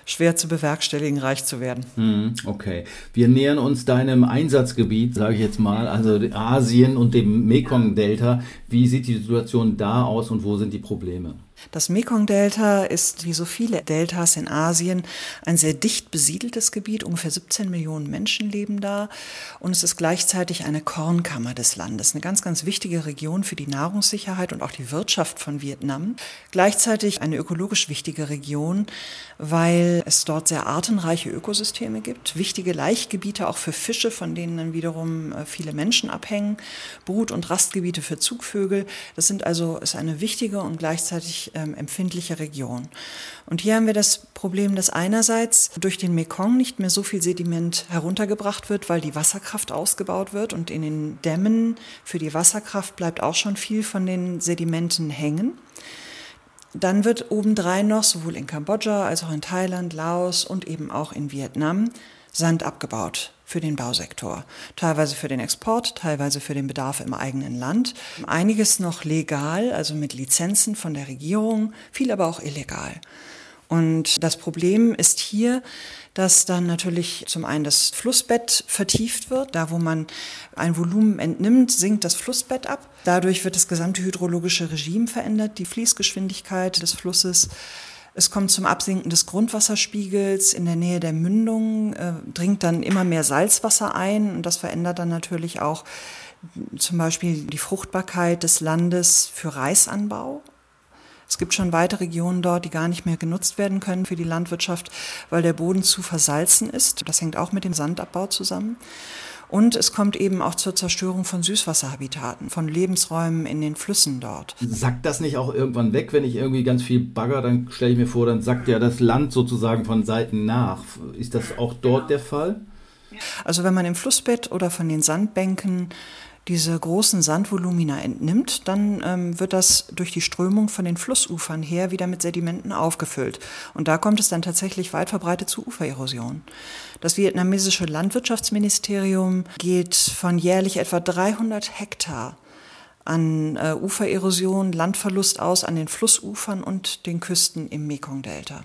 schwer 0.06 0.36
zu 0.36 0.48
bewerkstelligen, 0.48 1.20
reich 1.20 1.46
zu 1.46 1.60
werden. 1.60 1.86
Hm, 1.96 2.34
okay. 2.46 2.84
Wir 3.14 3.28
nähern 3.28 3.60
uns 3.60 3.86
deinem 3.86 4.24
Einsatzgebiet, 4.24 5.14
sage 5.14 5.36
ich 5.36 5.40
jetzt 5.40 5.60
mal, 5.60 5.88
also 5.88 6.20
Asien 6.34 6.98
und 6.98 7.14
dem 7.14 7.46
Mekong-Delta. 7.46 8.42
Wie 8.68 8.88
sieht 8.88 9.08
die 9.08 9.18
Situation 9.18 9.78
da 9.78 10.04
aus 10.04 10.32
und 10.32 10.44
wo 10.44 10.58
sind 10.58 10.74
die 10.74 10.80
Probleme? 10.80 11.36
Das 11.72 11.90
Mekong-Delta 11.90 12.86
ist 12.86 13.26
wie 13.26 13.34
so 13.34 13.46
viele 13.46 13.82
Deltas 13.82 14.38
in 14.38 14.48
Asien 14.48 15.04
ein 15.46 15.58
sehr 15.58 15.74
dicht 15.74 16.10
besiedeltes 16.10 16.72
Gebiet. 16.72 17.04
Ungefähr 17.04 17.32
17 17.32 17.70
Millionen 17.70 18.10
Menschen 18.10 18.50
leben 18.50 18.82
da. 18.82 19.10
Und 19.60 19.72
es 19.72 19.84
ist 19.84 19.96
gleichzeitig 19.96 20.66
eine 20.66 20.82
Kornkammer 20.82 21.54
des 21.54 21.76
Landes. 21.76 22.14
Eine 22.14 22.22
ganz, 22.22 22.42
ganz 22.42 22.66
wichtige 22.66 23.06
Region 23.06 23.44
für 23.44 23.56
die 23.56 23.68
Nahrungssicherheit 23.68 24.54
und 24.54 24.62
auch 24.62 24.72
die 24.72 24.92
Wirtschaft 24.92 25.40
von 25.40 25.62
Vietnam. 25.62 26.16
Gleichzeitig 26.52 27.22
eine 27.22 27.38
ökologisch 27.38 27.90
wichtige 27.90 28.30
Region, 28.30 28.88
weil 29.38 30.02
es 30.06 30.26
dort 30.26 30.48
sehr 30.48 30.66
artenreiche 30.66 31.30
Ökosysteme 31.30 32.02
gibt. 32.02 32.36
Wichtige 32.36 32.74
Laichgebiete 32.74 33.48
auch 33.48 33.58
für 33.58 33.74
Fische, 33.74 34.12
von 34.12 34.34
denen 34.34 34.58
dann 34.58 34.74
wiederum 34.74 35.34
äh, 35.34 35.46
viele 35.46 35.74
Menschen 35.74 36.10
abhängen. 36.10 36.58
Brut- 37.06 37.32
und 37.32 37.50
Rastgebiete 37.50 38.02
für 38.02 38.18
Zugvögel. 38.18 38.86
Das 39.16 39.28
sind 39.28 39.46
also, 39.46 39.78
ist 39.78 39.96
eine 39.96 40.20
wichtige 40.22 40.62
und 40.62 40.80
gleichzeitig 40.80 41.49
ähm, 41.54 41.74
empfindliche 41.74 42.40
Region. 42.40 42.88
Und 43.46 43.62
hier 43.62 43.76
haben 43.76 43.88
wir 43.88 43.94
das 43.94 44.28
Problem, 44.34 44.76
dass 44.76 44.90
einerseits 44.90 45.72
durch 45.80 45.98
den 45.98 46.16
Mekong 46.16 46.58
nicht 46.58 46.80
mehr 46.80 46.90
so 46.90 47.04
viel 47.04 47.22
Sediment 47.22 47.86
heruntergebracht 47.90 48.70
wird, 48.70 48.90
weil 48.90 49.02
die 49.02 49.16
Wasserkraft 49.16 49.72
ausgebaut 49.72 50.34
wird 50.34 50.54
und 50.54 50.72
in 50.72 50.82
den 50.82 51.22
Dämmen 51.24 51.76
für 52.04 52.20
die 52.20 52.34
Wasserkraft 52.34 52.96
bleibt 52.96 53.22
auch 53.22 53.36
schon 53.36 53.56
viel 53.56 53.84
von 53.84 54.06
den 54.06 54.40
Sedimenten 54.40 55.10
hängen. 55.10 55.58
Dann 56.74 57.04
wird 57.04 57.32
obendrein 57.32 57.88
noch 57.88 58.04
sowohl 58.04 58.36
in 58.36 58.46
Kambodscha 58.46 59.08
als 59.08 59.24
auch 59.24 59.32
in 59.32 59.42
Thailand, 59.42 59.94
Laos 59.94 60.46
und 60.46 60.68
eben 60.68 60.92
auch 60.92 61.14
in 61.14 61.32
Vietnam 61.32 61.90
Sand 62.32 62.64
abgebaut 62.64 63.34
für 63.46 63.60
den 63.60 63.76
Bausektor. 63.76 64.46
Teilweise 64.76 65.16
für 65.16 65.28
den 65.28 65.40
Export, 65.40 65.96
teilweise 65.96 66.40
für 66.40 66.54
den 66.54 66.68
Bedarf 66.68 67.00
im 67.00 67.14
eigenen 67.14 67.58
Land. 67.58 67.96
Einiges 68.28 68.80
noch 68.80 69.04
legal, 69.04 69.72
also 69.74 69.96
mit 69.96 70.14
Lizenzen 70.14 70.76
von 70.76 70.94
der 70.94 71.08
Regierung, 71.08 71.74
viel 71.92 72.12
aber 72.12 72.28
auch 72.28 72.42
illegal. 72.42 72.94
Und 73.70 74.24
das 74.24 74.36
Problem 74.38 74.96
ist 74.96 75.20
hier, 75.20 75.62
dass 76.16 76.46
dann 76.46 76.66
natürlich 76.66 77.24
zum 77.28 77.46
einen 77.46 77.64
das 77.64 77.90
Flussbett 77.90 78.64
vertieft 78.68 79.30
wird. 79.30 79.54
Da, 79.54 79.70
wo 79.70 79.78
man 79.78 80.08
ein 80.56 80.76
Volumen 80.76 81.20
entnimmt, 81.20 81.72
sinkt 81.72 82.04
das 82.04 82.16
Flussbett 82.16 82.68
ab. 82.68 82.90
Dadurch 83.04 83.46
wird 83.46 83.56
das 83.56 83.68
gesamte 83.68 84.02
hydrologische 84.02 84.72
Regime 84.72 85.08
verändert, 85.08 85.60
die 85.60 85.66
Fließgeschwindigkeit 85.66 86.82
des 86.82 86.94
Flusses. 86.94 87.50
Es 88.14 88.32
kommt 88.32 88.52
zum 88.52 88.66
Absinken 88.66 89.10
des 89.10 89.26
Grundwasserspiegels. 89.26 90.54
In 90.54 90.66
der 90.66 90.76
Nähe 90.76 91.00
der 91.00 91.14
Mündung 91.14 91.94
äh, 91.94 92.14
dringt 92.34 92.64
dann 92.64 92.84
immer 92.84 93.04
mehr 93.04 93.24
Salzwasser 93.24 93.96
ein 93.96 94.36
und 94.36 94.46
das 94.46 94.58
verändert 94.58 95.00
dann 95.00 95.10
natürlich 95.10 95.62
auch 95.62 95.86
zum 96.78 96.98
Beispiel 96.98 97.44
die 97.44 97.58
Fruchtbarkeit 97.58 98.44
des 98.44 98.62
Landes 98.62 99.30
für 99.34 99.56
Reisanbau. 99.56 100.42
Es 101.28 101.38
gibt 101.38 101.54
schon 101.54 101.72
weite 101.72 102.00
Regionen 102.00 102.42
dort, 102.42 102.66
die 102.66 102.72
gar 102.72 102.88
nicht 102.88 103.06
mehr 103.06 103.18
genutzt 103.18 103.60
werden 103.60 103.80
können 103.80 104.08
für 104.08 104.16
die 104.16 104.24
Landwirtschaft, 104.24 104.90
weil 105.30 105.44
der 105.44 105.54
Boden 105.54 105.84
zu 105.84 106.02
versalzen 106.02 106.70
ist. 106.70 107.08
Das 107.08 107.22
hängt 107.22 107.38
auch 107.38 107.52
mit 107.52 107.66
dem 107.66 107.74
Sandabbau 107.74 108.26
zusammen. 108.28 108.78
Und 109.50 109.76
es 109.76 109.94
kommt 109.94 110.16
eben 110.16 110.42
auch 110.42 110.56
zur 110.56 110.76
Zerstörung 110.76 111.26
von 111.26 111.42
Süßwasserhabitaten, 111.42 112.52
von 112.52 112.68
Lebensräumen 112.68 113.48
in 113.48 113.62
den 113.62 113.76
Flüssen 113.76 114.20
dort. 114.20 114.56
Sackt 114.60 115.06
das 115.06 115.20
nicht 115.20 115.38
auch 115.38 115.54
irgendwann 115.54 115.92
weg, 115.92 116.14
wenn 116.14 116.24
ich 116.24 116.36
irgendwie 116.36 116.64
ganz 116.64 116.84
viel 116.84 117.00
bagger, 117.00 117.42
dann 117.42 117.68
stelle 117.72 117.92
ich 117.92 117.98
mir 117.98 118.08
vor, 118.08 118.28
dann 118.28 118.44
sackt 118.44 118.68
ja 118.68 118.78
das 118.78 119.00
Land 119.00 119.34
sozusagen 119.34 119.86
von 119.86 120.06
Seiten 120.06 120.46
nach. 120.46 120.84
Ist 121.18 121.34
das 121.34 121.58
auch 121.58 121.74
dort 121.74 122.12
der 122.12 122.20
Fall? 122.20 122.62
Also 123.44 123.64
wenn 123.64 123.74
man 123.74 123.86
im 123.86 123.96
Flussbett 123.96 124.52
oder 124.52 124.70
von 124.70 124.88
den 124.88 125.02
Sandbänken 125.02 125.90
diese 126.50 126.78
großen 126.78 127.22
Sandvolumina 127.22 128.02
entnimmt, 128.02 128.68
dann 128.68 129.04
ähm, 129.06 129.40
wird 129.40 129.54
das 129.54 129.86
durch 129.94 130.12
die 130.12 130.20
Strömung 130.20 130.68
von 130.68 130.84
den 130.84 130.98
Flussufern 130.98 131.62
her 131.62 131.92
wieder 131.92 132.08
mit 132.08 132.24
Sedimenten 132.24 132.72
aufgefüllt. 132.72 133.40
Und 133.76 133.88
da 133.88 134.00
kommt 134.00 134.20
es 134.20 134.30
dann 134.30 134.42
tatsächlich 134.42 134.92
weit 134.92 135.12
verbreitet 135.12 135.48
zu 135.48 135.66
Ufererosion. 135.66 136.42
Das 137.02 137.18
vietnamesische 137.18 137.86
Landwirtschaftsministerium 137.86 139.44
geht 139.60 139.96
von 139.96 140.40
jährlich 140.40 140.78
etwa 140.78 141.00
300 141.00 141.80
Hektar 141.80 142.36
an 143.06 143.56
äh, 143.56 143.76
Ufererosion, 143.80 144.72
Landverlust 144.72 145.40
aus 145.40 145.64
an 145.64 145.76
den 145.76 145.88
Flussufern 145.88 146.64
und 146.64 147.06
den 147.06 147.20
Küsten 147.20 147.68
im 147.68 147.86
Mekong-Delta. 147.86 148.64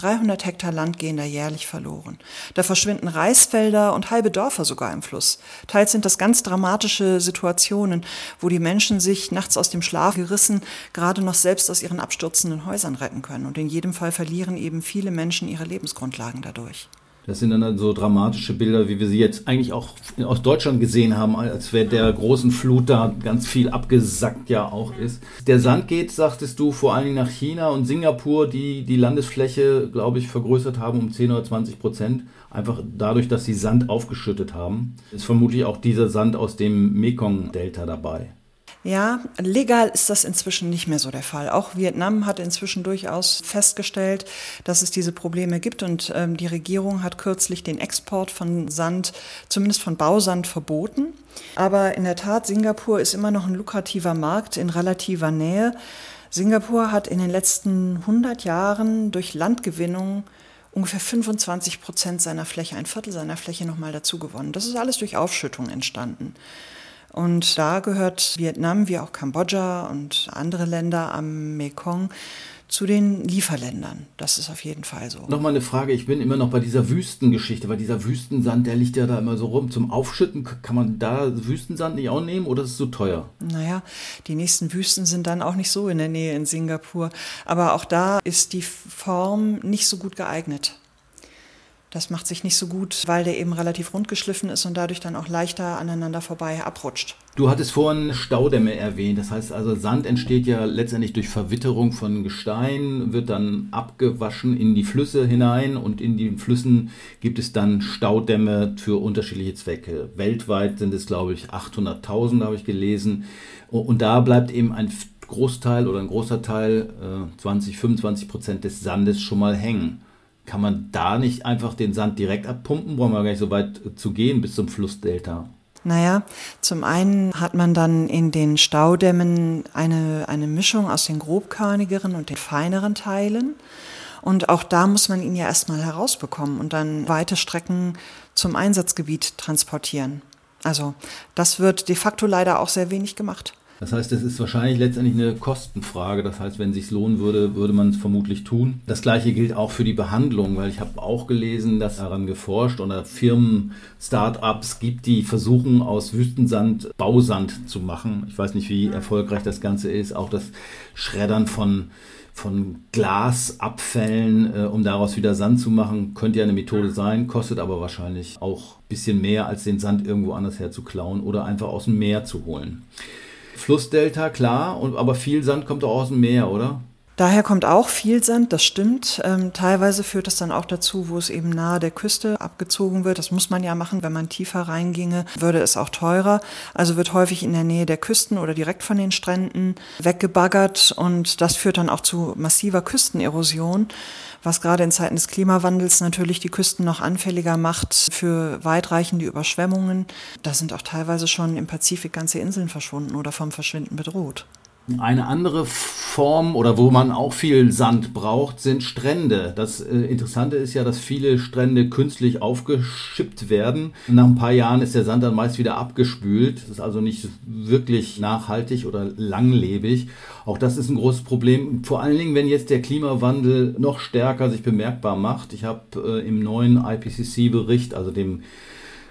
300 0.00 0.44
Hektar 0.44 0.72
Land 0.72 0.98
gehen 0.98 1.16
da 1.16 1.24
jährlich 1.24 1.66
verloren. 1.66 2.18
Da 2.54 2.62
verschwinden 2.62 3.08
Reisfelder 3.08 3.94
und 3.94 4.10
halbe 4.10 4.30
Dörfer 4.30 4.64
sogar 4.64 4.92
im 4.92 5.02
Fluss. 5.02 5.38
Teils 5.66 5.92
sind 5.92 6.04
das 6.04 6.18
ganz 6.18 6.42
dramatische 6.42 7.20
Situationen, 7.20 8.04
wo 8.40 8.48
die 8.48 8.58
Menschen 8.58 9.00
sich 9.00 9.32
nachts 9.32 9.56
aus 9.56 9.70
dem 9.70 9.82
Schlaf 9.82 10.14
gerissen 10.14 10.62
gerade 10.92 11.22
noch 11.22 11.34
selbst 11.34 11.70
aus 11.70 11.82
ihren 11.82 12.00
abstürzenden 12.00 12.66
Häusern 12.66 12.94
retten 12.94 13.22
können. 13.22 13.46
Und 13.46 13.58
in 13.58 13.68
jedem 13.68 13.94
Fall 13.94 14.12
verlieren 14.12 14.56
eben 14.56 14.82
viele 14.82 15.10
Menschen 15.10 15.48
ihre 15.48 15.64
Lebensgrundlagen 15.64 16.42
dadurch. 16.42 16.88
Das 17.28 17.40
sind 17.40 17.50
dann 17.50 17.76
so 17.76 17.92
dramatische 17.92 18.54
Bilder, 18.54 18.88
wie 18.88 18.98
wir 18.98 19.06
sie 19.06 19.18
jetzt 19.18 19.46
eigentlich 19.46 19.74
auch 19.74 19.90
aus 20.24 20.40
Deutschland 20.40 20.80
gesehen 20.80 21.18
haben, 21.18 21.36
als 21.36 21.74
wäre 21.74 21.86
der 21.86 22.10
großen 22.10 22.50
Flut 22.50 22.88
da 22.88 23.14
ganz 23.22 23.46
viel 23.46 23.68
abgesackt 23.68 24.48
ja 24.48 24.64
auch 24.64 24.96
ist. 24.96 25.22
Der 25.46 25.60
Sand 25.60 25.88
geht, 25.88 26.10
sagtest 26.10 26.58
du, 26.58 26.72
vor 26.72 26.94
allen 26.94 27.04
Dingen 27.04 27.16
nach 27.16 27.28
China 27.28 27.68
und 27.68 27.84
Singapur, 27.84 28.48
die 28.48 28.82
die 28.82 28.96
Landesfläche, 28.96 29.90
glaube 29.92 30.20
ich, 30.20 30.28
vergrößert 30.28 30.78
haben 30.78 31.00
um 31.00 31.12
10 31.12 31.30
oder 31.30 31.44
20 31.44 31.78
Prozent. 31.78 32.22
Einfach 32.48 32.82
dadurch, 32.96 33.28
dass 33.28 33.44
sie 33.44 33.52
Sand 33.52 33.90
aufgeschüttet 33.90 34.54
haben. 34.54 34.94
Ist 35.12 35.26
vermutlich 35.26 35.66
auch 35.66 35.76
dieser 35.76 36.08
Sand 36.08 36.34
aus 36.34 36.56
dem 36.56 36.94
Mekong-Delta 36.94 37.84
dabei. 37.84 38.30
Ja, 38.88 39.20
legal 39.36 39.90
ist 39.92 40.08
das 40.08 40.24
inzwischen 40.24 40.70
nicht 40.70 40.88
mehr 40.88 40.98
so 40.98 41.10
der 41.10 41.22
Fall. 41.22 41.50
Auch 41.50 41.76
Vietnam 41.76 42.24
hat 42.24 42.40
inzwischen 42.40 42.84
durchaus 42.84 43.42
festgestellt, 43.44 44.24
dass 44.64 44.80
es 44.80 44.90
diese 44.90 45.12
Probleme 45.12 45.60
gibt 45.60 45.82
und 45.82 46.10
ähm, 46.14 46.38
die 46.38 46.46
Regierung 46.46 47.02
hat 47.02 47.18
kürzlich 47.18 47.62
den 47.62 47.76
Export 47.76 48.30
von 48.30 48.68
Sand, 48.68 49.12
zumindest 49.50 49.82
von 49.82 49.98
Bausand, 49.98 50.46
verboten. 50.46 51.08
Aber 51.54 51.98
in 51.98 52.04
der 52.04 52.16
Tat, 52.16 52.46
Singapur 52.46 52.98
ist 52.98 53.12
immer 53.12 53.30
noch 53.30 53.46
ein 53.46 53.54
lukrativer 53.54 54.14
Markt 54.14 54.56
in 54.56 54.70
relativer 54.70 55.30
Nähe. 55.30 55.74
Singapur 56.30 56.90
hat 56.90 57.08
in 57.08 57.18
den 57.18 57.28
letzten 57.28 57.96
100 57.96 58.44
Jahren 58.44 59.10
durch 59.10 59.34
Landgewinnung 59.34 60.24
ungefähr 60.72 61.00
25 61.00 61.82
Prozent 61.82 62.22
seiner 62.22 62.46
Fläche, 62.46 62.76
ein 62.76 62.86
Viertel 62.86 63.12
seiner 63.12 63.36
Fläche 63.36 63.66
nochmal 63.66 63.92
dazu 63.92 64.18
gewonnen. 64.18 64.52
Das 64.52 64.64
ist 64.64 64.76
alles 64.76 64.96
durch 64.96 65.18
Aufschüttung 65.18 65.68
entstanden. 65.68 66.32
Und 67.12 67.58
da 67.58 67.80
gehört 67.80 68.34
Vietnam 68.36 68.88
wie 68.88 68.98
auch 68.98 69.12
Kambodscha 69.12 69.86
und 69.86 70.28
andere 70.32 70.66
Länder 70.66 71.14
am 71.14 71.56
Mekong 71.56 72.10
zu 72.68 72.84
den 72.84 73.24
Lieferländern. 73.24 74.06
Das 74.18 74.38
ist 74.38 74.50
auf 74.50 74.62
jeden 74.62 74.84
Fall 74.84 75.10
so. 75.10 75.20
Nochmal 75.26 75.52
eine 75.52 75.62
Frage, 75.62 75.92
ich 75.92 76.04
bin 76.04 76.20
immer 76.20 76.36
noch 76.36 76.50
bei 76.50 76.60
dieser 76.60 76.90
Wüstengeschichte, 76.90 77.68
weil 77.68 77.78
dieser 77.78 78.04
Wüstensand, 78.04 78.66
der 78.66 78.76
liegt 78.76 78.96
ja 78.96 79.06
da 79.06 79.18
immer 79.18 79.38
so 79.38 79.46
rum. 79.46 79.70
Zum 79.70 79.90
Aufschütten, 79.90 80.44
kann 80.62 80.76
man 80.76 80.98
da 80.98 81.32
Wüstensand 81.46 81.96
nicht 81.96 82.10
auch 82.10 82.20
nehmen 82.20 82.46
oder 82.46 82.62
ist 82.62 82.72
es 82.72 82.76
so 82.76 82.86
teuer? 82.86 83.30
Naja, 83.40 83.82
die 84.26 84.34
nächsten 84.34 84.72
Wüsten 84.72 85.06
sind 85.06 85.26
dann 85.26 85.40
auch 85.40 85.54
nicht 85.54 85.70
so 85.70 85.88
in 85.88 85.98
der 85.98 86.08
Nähe 86.08 86.36
in 86.36 86.44
Singapur. 86.44 87.08
Aber 87.46 87.72
auch 87.72 87.86
da 87.86 88.18
ist 88.24 88.52
die 88.52 88.62
Form 88.62 89.60
nicht 89.60 89.86
so 89.86 89.96
gut 89.96 90.14
geeignet. 90.14 90.78
Das 91.90 92.10
macht 92.10 92.26
sich 92.26 92.44
nicht 92.44 92.56
so 92.56 92.66
gut, 92.66 93.04
weil 93.06 93.24
der 93.24 93.38
eben 93.38 93.54
relativ 93.54 93.94
rund 93.94 94.08
geschliffen 94.08 94.50
ist 94.50 94.66
und 94.66 94.76
dadurch 94.76 95.00
dann 95.00 95.16
auch 95.16 95.26
leichter 95.28 95.78
aneinander 95.78 96.20
vorbei 96.20 96.62
abrutscht. 96.62 97.16
Du 97.34 97.48
hattest 97.48 97.72
vorhin 97.72 98.12
Staudämme 98.12 98.74
erwähnt. 98.74 99.18
Das 99.18 99.30
heißt 99.30 99.52
also, 99.52 99.74
Sand 99.74 100.04
entsteht 100.04 100.46
ja 100.46 100.66
letztendlich 100.66 101.14
durch 101.14 101.30
Verwitterung 101.30 101.92
von 101.92 102.24
Gestein, 102.24 103.14
wird 103.14 103.30
dann 103.30 103.68
abgewaschen 103.70 104.54
in 104.54 104.74
die 104.74 104.84
Flüsse 104.84 105.26
hinein 105.26 105.78
und 105.78 106.02
in 106.02 106.18
den 106.18 106.36
Flüssen 106.36 106.90
gibt 107.20 107.38
es 107.38 107.52
dann 107.52 107.80
Staudämme 107.80 108.74
für 108.76 109.00
unterschiedliche 109.00 109.54
Zwecke. 109.54 110.10
Weltweit 110.14 110.78
sind 110.78 110.92
es, 110.92 111.06
glaube 111.06 111.32
ich, 111.32 111.46
800.000, 111.46 112.44
habe 112.44 112.56
ich 112.56 112.64
gelesen. 112.64 113.24
Und 113.68 114.02
da 114.02 114.20
bleibt 114.20 114.50
eben 114.50 114.72
ein 114.72 114.92
Großteil 115.26 115.88
oder 115.88 116.00
ein 116.00 116.08
großer 116.08 116.42
Teil, 116.42 116.90
20, 117.38 117.78
25 117.78 118.28
Prozent 118.28 118.64
des 118.64 118.82
Sandes 118.82 119.22
schon 119.22 119.38
mal 119.38 119.56
hängen. 119.56 120.02
Kann 120.48 120.62
man 120.62 120.88
da 120.92 121.18
nicht 121.18 121.44
einfach 121.44 121.74
den 121.74 121.92
Sand 121.92 122.18
direkt 122.18 122.46
abpumpen? 122.46 122.96
Brauchen 122.96 123.12
wir 123.12 123.22
gar 123.22 123.30
nicht 123.30 123.38
so 123.38 123.50
weit 123.50 123.82
zu 123.96 124.12
gehen 124.12 124.40
bis 124.40 124.54
zum 124.54 124.66
Flussdelta. 124.66 125.46
Naja, 125.84 126.22
zum 126.62 126.84
einen 126.84 127.34
hat 127.34 127.52
man 127.52 127.74
dann 127.74 128.08
in 128.08 128.30
den 128.30 128.56
Staudämmen 128.56 129.64
eine, 129.74 130.24
eine 130.26 130.46
Mischung 130.46 130.90
aus 130.90 131.04
den 131.04 131.18
grobkörnigeren 131.18 132.14
und 132.14 132.30
den 132.30 132.38
feineren 132.38 132.94
Teilen. 132.94 133.56
Und 134.22 134.48
auch 134.48 134.62
da 134.62 134.86
muss 134.86 135.10
man 135.10 135.22
ihn 135.22 135.36
ja 135.36 135.44
erstmal 135.44 135.84
herausbekommen 135.84 136.58
und 136.60 136.72
dann 136.72 137.06
weite 137.08 137.36
Strecken 137.36 137.98
zum 138.34 138.56
Einsatzgebiet 138.56 139.36
transportieren. 139.36 140.22
Also 140.64 140.94
das 141.34 141.60
wird 141.60 141.90
de 141.90 141.94
facto 141.94 142.26
leider 142.26 142.58
auch 142.58 142.68
sehr 142.68 142.90
wenig 142.90 143.16
gemacht. 143.16 143.52
Das 143.80 143.92
heißt, 143.92 144.10
es 144.12 144.22
ist 144.22 144.40
wahrscheinlich 144.40 144.78
letztendlich 144.78 145.14
eine 145.14 145.34
Kostenfrage. 145.34 146.24
Das 146.24 146.40
heißt, 146.40 146.58
wenn 146.58 146.70
es 146.70 146.76
sich 146.76 146.90
lohnen 146.90 147.20
würde, 147.20 147.54
würde 147.54 147.72
man 147.72 147.90
es 147.90 147.96
vermutlich 147.96 148.42
tun. 148.42 148.80
Das 148.86 149.02
gleiche 149.02 149.32
gilt 149.32 149.54
auch 149.54 149.70
für 149.70 149.84
die 149.84 149.92
Behandlung, 149.92 150.56
weil 150.56 150.68
ich 150.68 150.80
habe 150.80 151.00
auch 151.00 151.28
gelesen, 151.28 151.78
dass 151.78 151.98
daran 151.98 152.26
geforscht 152.26 152.80
oder 152.80 153.04
Firmen, 153.04 153.72
Start-ups 154.00 154.80
gibt, 154.80 155.06
die 155.06 155.22
versuchen, 155.22 155.80
aus 155.80 156.12
Wüstensand 156.12 156.90
Bausand 156.96 157.68
zu 157.68 157.78
machen. 157.78 158.24
Ich 158.28 158.36
weiß 158.36 158.54
nicht, 158.54 158.68
wie 158.68 158.88
erfolgreich 158.88 159.44
das 159.44 159.60
Ganze 159.60 159.92
ist. 159.92 160.14
Auch 160.14 160.28
das 160.28 160.50
Schreddern 160.94 161.46
von 161.46 161.90
von 162.38 162.76
Glasabfällen, 162.92 164.54
äh, 164.54 164.66
um 164.66 164.84
daraus 164.84 165.16
wieder 165.16 165.34
Sand 165.34 165.58
zu 165.58 165.70
machen, 165.70 166.14
könnte 166.14 166.38
ja 166.38 166.44
eine 166.44 166.52
Methode 166.52 166.90
sein, 166.90 167.26
kostet 167.26 167.58
aber 167.58 167.80
wahrscheinlich 167.80 168.36
auch 168.40 168.76
ein 168.76 168.88
bisschen 168.88 169.20
mehr, 169.20 169.48
als 169.48 169.64
den 169.64 169.80
Sand 169.80 170.06
irgendwo 170.06 170.34
anders 170.34 170.60
her 170.60 170.70
zu 170.70 170.82
klauen 170.82 171.20
oder 171.20 171.44
einfach 171.44 171.66
aus 171.66 171.86
dem 171.86 171.98
Meer 171.98 172.24
zu 172.24 172.46
holen. 172.46 172.82
Flussdelta, 173.58 174.30
klar, 174.30 174.80
und, 174.80 174.96
aber 174.96 175.14
viel 175.14 175.42
Sand 175.42 175.66
kommt 175.66 175.84
auch 175.84 176.02
aus 176.02 176.08
dem 176.08 176.20
Meer, 176.20 176.50
oder? 176.50 176.80
Daher 177.18 177.42
kommt 177.42 177.64
auch 177.64 177.88
viel 177.88 178.22
Sand, 178.22 178.52
das 178.52 178.62
stimmt. 178.62 179.20
Ähm, 179.24 179.52
teilweise 179.52 180.04
führt 180.04 180.28
das 180.28 180.36
dann 180.36 180.52
auch 180.52 180.64
dazu, 180.64 181.08
wo 181.08 181.18
es 181.18 181.30
eben 181.30 181.50
nahe 181.50 181.80
der 181.80 181.90
Küste 181.90 182.40
abgezogen 182.40 183.04
wird. 183.04 183.18
Das 183.18 183.32
muss 183.32 183.50
man 183.50 183.64
ja 183.64 183.74
machen, 183.74 184.04
wenn 184.04 184.12
man 184.12 184.28
tiefer 184.28 184.60
reinginge, 184.60 185.24
würde 185.36 185.58
es 185.58 185.76
auch 185.76 185.88
teurer. 185.88 186.40
Also 186.74 186.94
wird 186.94 187.14
häufig 187.14 187.42
in 187.42 187.52
der 187.52 187.64
Nähe 187.64 187.86
der 187.86 187.96
Küsten 187.96 188.38
oder 188.38 188.54
direkt 188.54 188.84
von 188.84 188.98
den 188.98 189.10
Stränden 189.10 189.74
weggebaggert 189.98 190.94
und 190.96 191.40
das 191.40 191.56
führt 191.56 191.78
dann 191.78 191.90
auch 191.90 192.02
zu 192.02 192.34
massiver 192.36 192.82
Küstenerosion, 192.82 193.88
was 194.44 194.60
gerade 194.60 194.84
in 194.84 194.92
Zeiten 194.92 195.16
des 195.16 195.26
Klimawandels 195.26 196.00
natürlich 196.00 196.38
die 196.38 196.50
Küsten 196.50 196.84
noch 196.84 197.00
anfälliger 197.00 197.56
macht 197.56 197.96
für 198.12 198.64
weitreichende 198.64 199.24
Überschwemmungen. 199.24 200.06
Da 200.44 200.54
sind 200.54 200.72
auch 200.72 200.82
teilweise 200.82 201.26
schon 201.26 201.56
im 201.56 201.66
Pazifik 201.66 202.12
ganze 202.12 202.38
Inseln 202.38 202.68
verschwunden 202.68 203.16
oder 203.16 203.32
vom 203.32 203.50
Verschwinden 203.50 203.96
bedroht. 203.96 204.46
Eine 204.96 205.26
andere 205.26 205.66
Form 205.66 206.56
oder 206.56 206.78
wo 206.78 206.90
man 206.90 207.12
auch 207.12 207.32
viel 207.32 207.70
Sand 207.70 208.14
braucht, 208.14 208.60
sind 208.60 208.82
Strände. 208.82 209.52
Das 209.54 209.80
äh, 209.80 209.94
Interessante 209.94 210.56
ist 210.56 210.74
ja, 210.74 210.82
dass 210.82 210.98
viele 210.98 211.38
Strände 211.38 211.88
künstlich 211.88 212.40
aufgeschippt 212.40 213.50
werden. 213.50 213.92
Nach 214.08 214.24
ein 214.24 214.34
paar 214.34 214.50
Jahren 214.50 214.80
ist 214.80 214.94
der 214.94 215.04
Sand 215.04 215.22
dann 215.22 215.34
meist 215.34 215.58
wieder 215.58 215.76
abgespült. 215.76 216.62
Das 216.62 216.70
ist 216.70 216.80
also 216.80 217.00
nicht 217.00 217.28
wirklich 217.46 218.18
nachhaltig 218.18 218.86
oder 218.86 219.04
langlebig. 219.16 220.08
Auch 220.46 220.58
das 220.58 220.76
ist 220.78 220.88
ein 220.88 220.96
großes 220.96 221.22
Problem. 221.22 221.84
Vor 221.84 222.02
allen 222.02 222.16
Dingen, 222.16 222.34
wenn 222.34 222.48
jetzt 222.48 222.70
der 222.70 222.82
Klimawandel 222.82 223.76
noch 223.78 224.00
stärker 224.00 224.50
sich 224.50 224.62
bemerkbar 224.62 225.16
macht. 225.16 225.52
Ich 225.52 225.64
habe 225.64 225.82
äh, 226.22 226.26
im 226.26 226.42
neuen 226.42 226.82
IPCC-Bericht, 226.84 227.94
also 227.94 228.10
dem 228.10 228.42